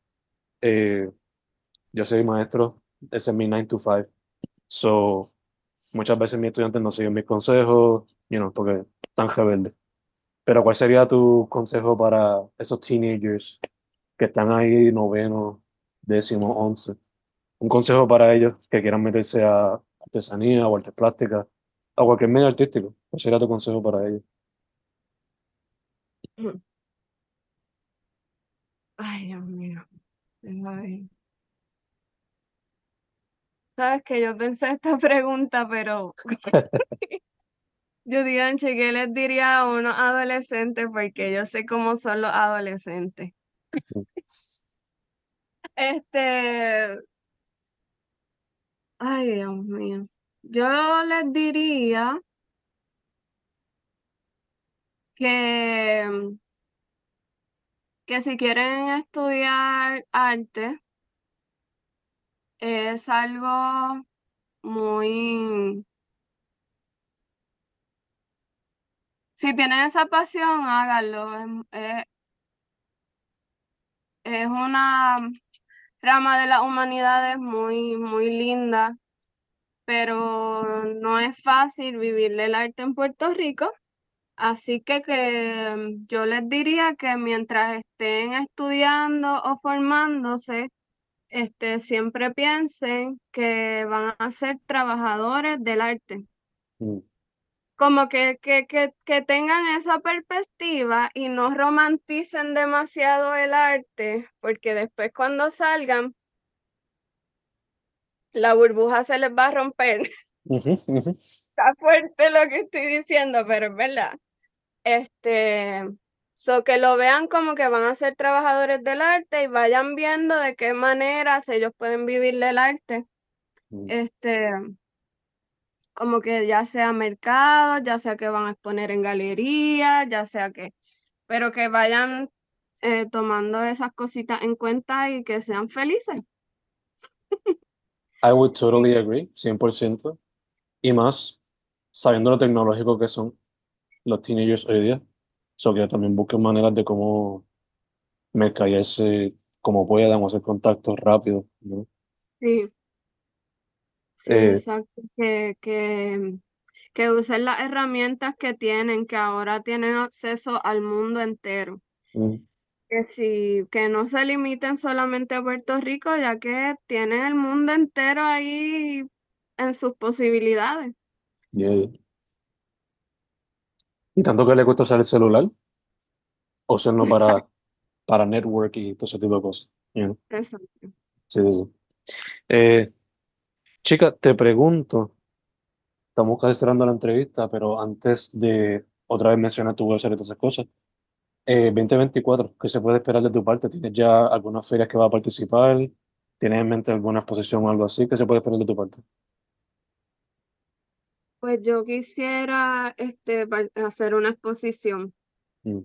Eh, 0.60 1.10
yo 1.92 2.04
soy 2.04 2.24
maestro, 2.24 2.80
ese 3.10 3.30
es 3.30 3.36
mi 3.36 3.48
9 3.48 3.66
to 3.66 3.78
5. 3.78 4.08
So, 4.66 5.22
muchas 5.94 6.18
veces 6.18 6.38
mis 6.38 6.48
estudiantes 6.48 6.82
no 6.82 6.90
siguen 6.90 7.14
mis 7.14 7.24
consejos, 7.24 8.04
you 8.28 8.38
know, 8.38 8.52
porque 8.52 8.84
están 9.02 9.28
rebeldes. 9.28 9.74
Pero 10.44 10.62
¿cuál 10.62 10.76
sería 10.76 11.06
tu 11.06 11.46
consejo 11.48 11.96
para 11.96 12.40
esos 12.56 12.80
teenagers 12.80 13.60
que 14.16 14.26
están 14.26 14.50
ahí 14.50 14.90
noveno, 14.92 15.62
décimo, 16.02 16.52
once? 16.52 16.96
Un 17.60 17.68
consejo 17.68 18.06
para 18.06 18.34
ellos 18.34 18.54
que 18.70 18.80
quieran 18.82 19.02
meterse 19.02 19.44
a 19.44 19.80
artesanía 20.00 20.66
o 20.68 20.76
artes 20.76 20.92
plásticas, 20.94 21.46
a 21.96 22.04
cualquier 22.04 22.30
medio 22.30 22.46
artístico. 22.46 22.94
¿Cuál 23.10 23.20
sería 23.20 23.38
tu 23.38 23.48
consejo 23.48 23.82
para 23.82 24.06
ellos? 24.08 24.22
Ay, 28.96 29.26
Dios 29.26 29.44
mío. 29.46 29.86
ver. 30.42 31.00
Sabes 33.76 34.02
que 34.04 34.20
yo 34.20 34.36
pensé 34.36 34.72
esta 34.72 34.98
pregunta, 34.98 35.68
pero 35.68 36.14
yo 38.04 38.24
digo, 38.24 38.42
"Anche, 38.42 38.74
¿qué 38.74 38.92
les 38.92 39.12
diría 39.14 39.58
a 39.60 39.68
unos 39.68 39.94
adolescentes? 39.96 40.86
Porque 40.92 41.32
yo 41.32 41.46
sé 41.46 41.64
cómo 41.66 41.96
son 41.96 42.22
los 42.22 42.30
adolescentes. 42.32 43.32
Este, 45.76 46.98
ay, 49.00 49.32
Dios 49.34 49.56
mío. 49.64 50.06
Yo 50.42 51.02
les 51.04 51.32
diría 51.32 52.20
que, 55.14 56.04
que 58.06 58.20
si 58.22 58.36
quieren 58.36 58.88
estudiar 59.00 60.04
arte, 60.10 60.80
es 62.60 63.08
algo 63.08 64.04
muy... 64.62 65.84
Si 69.36 69.54
tienen 69.56 69.86
esa 69.86 70.04
pasión, 70.06 70.66
háganlo. 70.68 71.34
Es, 71.72 72.04
es- 72.04 72.04
es 74.24 74.46
una, 74.46 75.18
rama 76.02 76.40
de 76.40 76.46
las 76.46 76.62
humanidades 76.62 77.38
muy, 77.38 77.96
muy 77.96 78.30
linda, 78.30 78.96
pero 79.84 80.84
no 80.84 81.18
es 81.20 81.40
fácil 81.42 81.98
vivir 81.98 82.38
el 82.38 82.54
arte 82.54 82.82
en 82.82 82.94
Puerto 82.94 83.32
Rico. 83.32 83.72
Así 84.36 84.80
que, 84.80 85.02
que 85.02 85.74
mm, 85.76 86.06
yo 86.06 86.26
les 86.26 86.48
diría 86.48 86.94
que 86.96 87.16
mientras 87.16 87.78
estén 87.78 88.34
estudiando 88.34 89.42
o 89.42 89.58
formándose, 89.60 90.68
este, 91.30 91.80
siempre 91.80 92.32
piensen 92.32 93.20
que 93.32 93.84
van 93.84 94.14
a 94.18 94.30
ser 94.30 94.58
trabajadores 94.66 95.62
del 95.62 95.80
arte. 95.80 96.24
Mm. 96.78 96.98
Como 97.78 98.08
que, 98.08 98.38
que, 98.42 98.66
que, 98.66 98.92
que 99.04 99.22
tengan 99.22 99.76
esa 99.76 100.00
perspectiva 100.00 101.10
y 101.14 101.28
no 101.28 101.54
romanticen 101.54 102.52
demasiado 102.52 103.36
el 103.36 103.54
arte, 103.54 104.28
porque 104.40 104.74
después 104.74 105.12
cuando 105.14 105.52
salgan, 105.52 106.16
la 108.32 108.54
burbuja 108.54 109.04
se 109.04 109.16
les 109.18 109.30
va 109.30 109.46
a 109.46 109.50
romper. 109.52 110.10
Está 110.44 111.74
fuerte 111.78 112.30
lo 112.30 112.48
que 112.48 112.60
estoy 112.60 112.96
diciendo, 112.96 113.44
pero 113.46 113.66
es 113.68 113.74
verdad. 113.76 114.18
Este, 114.82 115.86
so 116.34 116.64
que 116.64 116.78
lo 116.78 116.96
vean 116.96 117.28
como 117.28 117.54
que 117.54 117.68
van 117.68 117.84
a 117.84 117.94
ser 117.94 118.16
trabajadores 118.16 118.82
del 118.82 119.02
arte 119.02 119.44
y 119.44 119.46
vayan 119.46 119.94
viendo 119.94 120.34
de 120.36 120.56
qué 120.56 120.74
maneras 120.74 121.48
ellos 121.48 121.72
pueden 121.76 122.06
vivir 122.06 122.40
del 122.40 122.58
arte. 122.58 123.06
Mm. 123.70 123.90
Este, 123.90 124.50
como 125.98 126.20
que 126.20 126.46
ya 126.46 126.64
sea 126.64 126.92
mercado, 126.92 127.82
ya 127.84 127.98
sea 127.98 128.16
que 128.16 128.28
van 128.28 128.46
a 128.46 128.50
exponer 128.52 128.92
en 128.92 129.02
galerías, 129.02 130.06
ya 130.08 130.26
sea 130.26 130.52
que, 130.52 130.72
pero 131.26 131.50
que 131.50 131.66
vayan 131.66 132.30
eh, 132.82 133.06
tomando 133.10 133.64
esas 133.64 133.92
cositas 133.94 134.40
en 134.42 134.54
cuenta 134.54 135.10
y 135.10 135.24
que 135.24 135.42
sean 135.42 135.68
felices. 135.68 136.22
I 138.22 138.30
would 138.30 138.52
totally 138.52 138.94
agree, 138.94 139.28
100%. 139.34 140.16
Y 140.82 140.92
más 140.92 141.40
sabiendo 141.90 142.30
lo 142.30 142.38
tecnológico 142.38 142.96
que 142.96 143.08
son 143.08 143.36
los 144.04 144.22
teenagers 144.22 144.66
hoy 144.68 144.80
día. 144.80 145.02
So 145.56 145.74
que 145.74 145.88
también 145.88 146.14
busquen 146.14 146.40
maneras 146.40 146.72
de 146.76 146.84
cómo 146.84 147.44
mercadearse 148.32 149.34
como 149.60 149.88
puedan 149.88 150.22
o 150.22 150.28
hacer 150.28 150.42
contactos 150.42 150.94
rápidos, 150.96 151.44
¿no? 151.60 151.88
Sí, 152.38 152.70
sí, 154.28 154.34
Eh, 154.34 154.52
exacto. 154.52 155.02
Que, 155.16 155.56
que, 155.60 156.34
que 156.94 157.10
usen 157.10 157.44
las 157.44 157.60
herramientas 157.60 158.34
que 158.38 158.54
tienen, 158.54 159.06
que 159.06 159.16
ahora 159.16 159.62
tienen 159.62 159.96
acceso 159.96 160.64
al 160.64 160.80
mundo 160.82 161.20
entero. 161.20 161.80
mm, 162.14 162.36
Que 162.90 163.04
sí, 163.04 163.66
que 163.70 163.88
no 163.88 164.08
se 164.08 164.24
limiten 164.24 164.78
solamente 164.78 165.34
a 165.34 165.42
Puerto 165.42 165.78
Rico, 165.80 166.16
ya 166.16 166.38
que 166.38 166.74
tienen 166.86 167.24
el 167.26 167.34
mundo 167.34 167.72
entero 167.72 168.22
ahí 168.22 169.04
en 169.58 169.74
sus 169.74 169.94
posibilidades. 169.96 170.94
yeah. 171.52 171.88
Y 174.14 174.22
tanto 174.22 174.46
que 174.46 174.54
le 174.54 174.64
cuesta 174.64 174.82
usar 174.82 174.98
el 174.98 175.04
celular 175.04 175.48
o 176.66 176.74
usarlo 176.74 177.06
para, 177.06 177.46
para 178.06 178.26
network 178.26 178.76
y 178.76 178.94
todo 178.94 179.06
ese 179.06 179.18
tipo 179.18 179.36
de 179.36 179.42
cosas. 179.42 179.68
you 179.94 180.04
know? 180.04 180.18
Exacto. 180.30 180.66
Sí, 181.28 181.40
sí, 181.44 181.52
sí. 181.52 181.72
Eh, 182.48 182.92
chica, 183.82 184.12
te 184.16 184.34
pregunto, 184.34 185.14
estamos 186.10 186.38
casi 186.40 186.58
cerrando 186.58 186.86
la 186.86 186.92
entrevista, 186.92 187.48
pero 187.48 187.80
antes 187.80 188.38
de 188.38 188.86
otra 189.06 189.30
vez 189.30 189.38
mencionar 189.38 189.74
tu 189.74 189.86
website 189.86 190.12
y 190.12 190.16
todas 190.16 190.28
esas 190.28 190.38
cosas, 190.38 190.66
eh, 191.46 191.72
2024, 191.72 192.54
¿qué 192.60 192.68
se 192.68 192.80
puede 192.80 192.98
esperar 192.98 193.22
de 193.22 193.30
tu 193.30 193.42
parte? 193.44 193.68
¿Tienes 193.68 193.92
ya 193.92 194.26
algunas 194.26 194.68
ferias 194.68 194.88
que 194.88 194.98
va 194.98 195.06
a 195.06 195.10
participar? 195.10 195.78
¿Tienes 196.38 196.60
en 196.60 196.68
mente 196.68 196.92
alguna 196.92 197.20
exposición 197.20 197.64
o 197.64 197.70
algo 197.70 197.84
así? 197.84 198.06
¿Qué 198.08 198.16
se 198.16 198.26
puede 198.26 198.38
esperar 198.38 198.58
de 198.58 198.66
tu 198.66 198.76
parte? 198.76 199.02
Pues 201.40 201.60
yo 201.62 201.84
quisiera 201.84 202.94
este, 202.96 203.46
hacer 203.76 204.14
una 204.14 204.30
exposición, 204.30 205.14
Mm, 205.64 205.80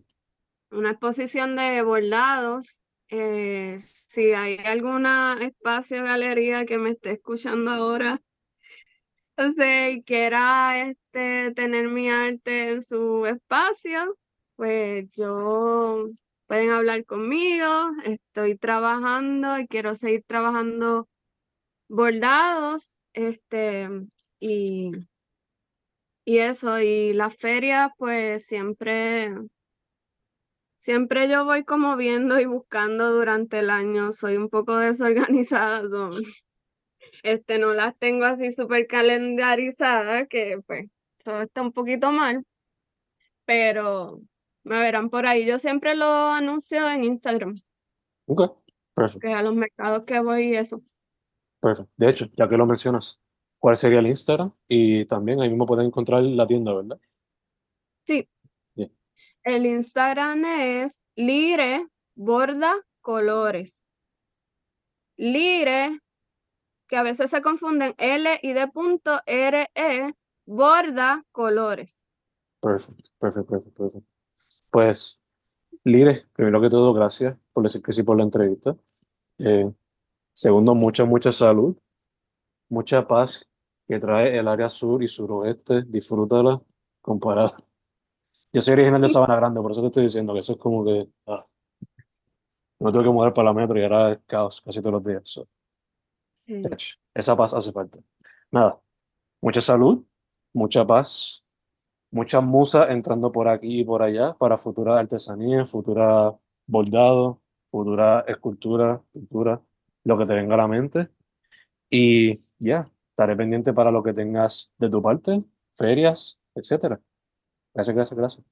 una 0.72 0.92
exposición 0.92 1.56
de 1.56 1.82
bordados. 1.82 2.83
Eh, 3.16 3.78
si 4.08 4.34
hay 4.34 4.58
alguna 4.58 5.38
espacio, 5.40 6.04
galería 6.04 6.66
que 6.66 6.80
me 6.80 6.90
esté 6.92 7.12
escuchando 7.12 7.70
ahora, 7.70 8.20
o 9.38 9.52
sea, 9.54 9.90
y 9.90 10.04
quiera 10.04 10.90
este, 10.90 11.52
tener 11.54 11.88
mi 11.90 12.10
arte 12.10 12.72
en 12.72 12.84
su 12.84 13.26
espacio, 13.26 14.18
pues 14.56 15.10
yo 15.16 16.08
pueden 16.48 16.70
hablar 16.72 17.06
conmigo. 17.06 17.68
Estoy 18.06 18.58
trabajando 18.58 19.58
y 19.60 19.68
quiero 19.68 19.96
seguir 19.96 20.24
trabajando 20.28 21.08
bordados, 21.90 22.96
este, 23.14 23.90
y, 24.40 24.92
y 26.26 26.38
eso, 26.40 26.80
y 26.80 27.14
las 27.14 27.36
ferias, 27.38 27.92
pues 27.98 28.46
siempre, 28.46 29.32
siempre 30.84 31.30
yo 31.30 31.46
voy 31.46 31.64
como 31.64 31.96
viendo 31.96 32.40
y 32.40 32.46
buscando 32.46 33.12
durante 33.12 33.60
el 33.60 33.70
año. 33.70 34.12
Soy 34.14 34.38
un 34.38 34.50
poco 34.50 34.78
desorganizada, 34.78 35.82
so, 35.90 36.10
este, 37.24 37.58
no 37.58 37.74
las 37.74 37.98
tengo 37.98 38.26
así 38.26 38.52
súper 38.52 38.86
calendarizadas, 38.88 40.28
que 40.28 40.60
pues 40.68 40.88
eso 41.20 41.42
está 41.42 41.62
un 41.62 41.72
poquito 41.72 42.12
mal, 42.12 42.46
pero 43.46 44.22
me 44.64 44.80
verán 44.80 45.10
por 45.10 45.26
ahí. 45.26 45.46
Yo 45.46 45.58
siempre 45.60 45.96
lo 45.96 46.06
anuncio 46.06 46.90
en 46.90 47.06
Instagram, 47.06 47.56
Ok, 48.26 48.58
perfecto, 48.94 49.20
que 49.20 49.34
a 49.34 49.42
los 49.42 49.56
mercados 49.56 50.04
que 50.06 50.20
voy 50.20 50.50
y 50.50 50.56
eso. 50.58 50.82
perfecto. 51.62 51.92
De 51.96 52.10
hecho, 52.10 52.26
ya 52.38 52.50
que 52.50 52.58
lo 52.58 52.66
mencionas, 52.66 53.22
¿cuál 53.60 53.78
sería 53.78 54.00
el 54.00 54.08
Instagram? 54.08 54.52
Y 54.68 55.06
también 55.06 55.42
ahí 55.42 55.50
mismo 55.50 55.66
pueden 55.66 55.88
encontrar 55.88 56.22
la 56.24 56.46
tienda, 56.46 56.74
¿verdad? 56.74 57.00
Sí. 58.06 58.28
El 59.44 59.66
Instagram 59.66 60.46
es 60.46 61.00
Lire 61.16 61.88
Borda 62.16 62.76
Colores. 63.02 63.74
Lire, 65.18 66.00
que 66.88 66.98
a 66.98 67.04
veces 67.04 67.32
se 67.32 67.42
confunden 67.42 67.94
L 67.98 68.40
y 68.42 68.54
de 68.54 68.68
punto 68.68 69.22
R 69.26 69.70
E, 69.76 70.14
Borda 70.46 71.24
Colores. 71.32 72.02
Perfecto, 72.60 73.10
perfecto, 73.20 73.50
perfecto, 73.50 73.84
perfecto. 73.84 74.10
Pues, 74.72 75.20
Lire, 75.84 76.26
primero 76.34 76.62
que 76.62 76.70
todo, 76.70 76.94
gracias 76.94 77.38
por 77.52 77.64
decir 77.64 77.82
que 77.82 77.92
sí 77.92 78.04
por 78.04 78.18
la 78.18 78.24
entrevista. 78.24 78.76
Eh, 79.40 79.72
segundo, 80.34 80.74
mucha, 80.76 81.04
mucha 81.06 81.32
salud, 81.32 81.78
mucha 82.70 83.08
paz 83.08 83.50
que 83.88 84.00
trae 84.00 84.38
el 84.38 84.48
área 84.48 84.70
sur 84.70 85.04
y 85.04 85.08
suroeste. 85.08 85.84
Disfrútala 85.86 86.62
comparada. 87.02 87.58
Yo 88.56 88.62
soy 88.62 88.76
original 88.76 89.02
de 89.02 89.10
Sabana 89.10 89.36
Grande, 89.36 89.60
por 89.62 89.72
eso 89.72 89.82
te 89.82 89.88
estoy 89.88 90.04
diciendo 90.04 90.32
que 90.32 90.40
eso 90.40 90.52
es 90.54 90.60
como 90.60 90.86
que 90.86 91.10
ah, 91.26 91.44
me 92.80 92.92
tengo 92.92 93.04
que 93.04 93.10
mudar 93.10 93.34
para 93.34 93.46
la 93.46 93.54
metro 93.54 93.80
y 93.80 93.84
ahora 93.84 94.12
es 94.12 94.20
caos 94.28 94.62
casi 94.62 94.80
todos 94.80 94.94
los 94.94 95.04
días. 95.04 95.24
So, 95.24 95.48
ch, 96.46 97.00
esa 97.16 97.36
paz 97.36 97.56
hace 97.56 97.72
falta. 97.72 98.00
Nada, 98.52 98.80
mucha 99.42 99.60
salud, 99.60 100.06
mucha 100.54 100.86
paz, 100.86 101.44
mucha 102.12 102.42
musa 102.42 102.92
entrando 102.92 103.32
por 103.32 103.48
aquí 103.48 103.80
y 103.80 103.86
por 103.86 104.04
allá 104.04 104.36
para 104.36 104.60
futura 104.60 105.00
artesanía, 105.00 105.66
futura 105.66 106.38
bordado, 106.68 107.42
futura 107.72 108.24
escultura, 108.28 109.02
pintura, 109.12 109.64
lo 110.04 110.16
que 110.16 110.28
te 110.28 110.36
venga 110.36 110.54
a 110.54 110.58
la 110.58 110.68
mente. 110.68 111.10
Y 111.90 112.40
ya, 112.60 112.88
estaré 113.10 113.36
pendiente 113.36 113.74
para 113.74 113.90
lo 113.90 114.04
que 114.04 114.14
tengas 114.14 114.72
de 114.78 114.92
tu 114.92 115.02
parte, 115.02 115.44
ferias, 115.74 116.40
etcétera. 116.54 117.02
Gracias, 117.74 117.96
gracias, 117.96 118.18
gracias. 118.18 118.46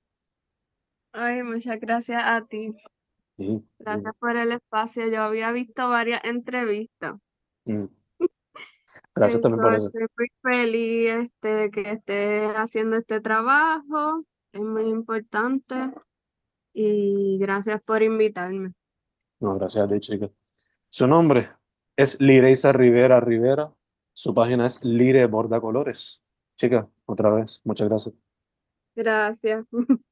Ay, 1.14 1.44
muchas 1.44 1.80
gracias 1.80 2.22
a 2.24 2.46
ti. 2.46 2.74
Sí, 3.38 3.64
Gracias 3.80 4.14
por 4.20 4.36
el 4.36 4.52
espacio. 4.52 5.08
Yo 5.10 5.22
había 5.22 5.52
visto 5.52 5.90
varias 5.90 6.24
entrevistas. 6.24 7.16
mm. 7.66 7.86
Gracias 9.16 9.42
también 9.42 9.62
por 9.62 9.74
Eso, 9.74 9.88
estoy 9.88 10.06
muy 10.18 10.28
feliz 10.42 11.12
este, 11.12 11.72
que 11.72 11.92
estés 11.92 12.54
haciendo 12.56 12.98
este 12.98 13.22
trabajo. 13.22 14.24
Es 14.52 14.62
muy 14.62 14.90
importante. 14.90 15.76
Y 16.74 17.38
gracias 17.40 17.84
por 17.84 18.04
invitarme. 18.04 18.74
No, 19.40 19.56
gracias 19.56 19.86
a 19.86 19.90
ti, 19.90 20.00
chica. 20.00 20.30
Su 20.90 21.08
nombre 21.08 21.50
es 21.96 22.20
Lireisa 22.20 22.74
Rivera 22.74 23.20
Rivera. 23.20 23.74
Su 24.14 24.34
página 24.34 24.66
es 24.66 24.84
Lire 24.84 25.26
Borda 25.26 25.60
Colores. 25.60 26.22
Chica, 26.56 26.90
otra 27.06 27.34
vez, 27.34 27.62
muchas 27.64 27.88
gracias. 27.88 28.16
Gracias. 28.96 29.66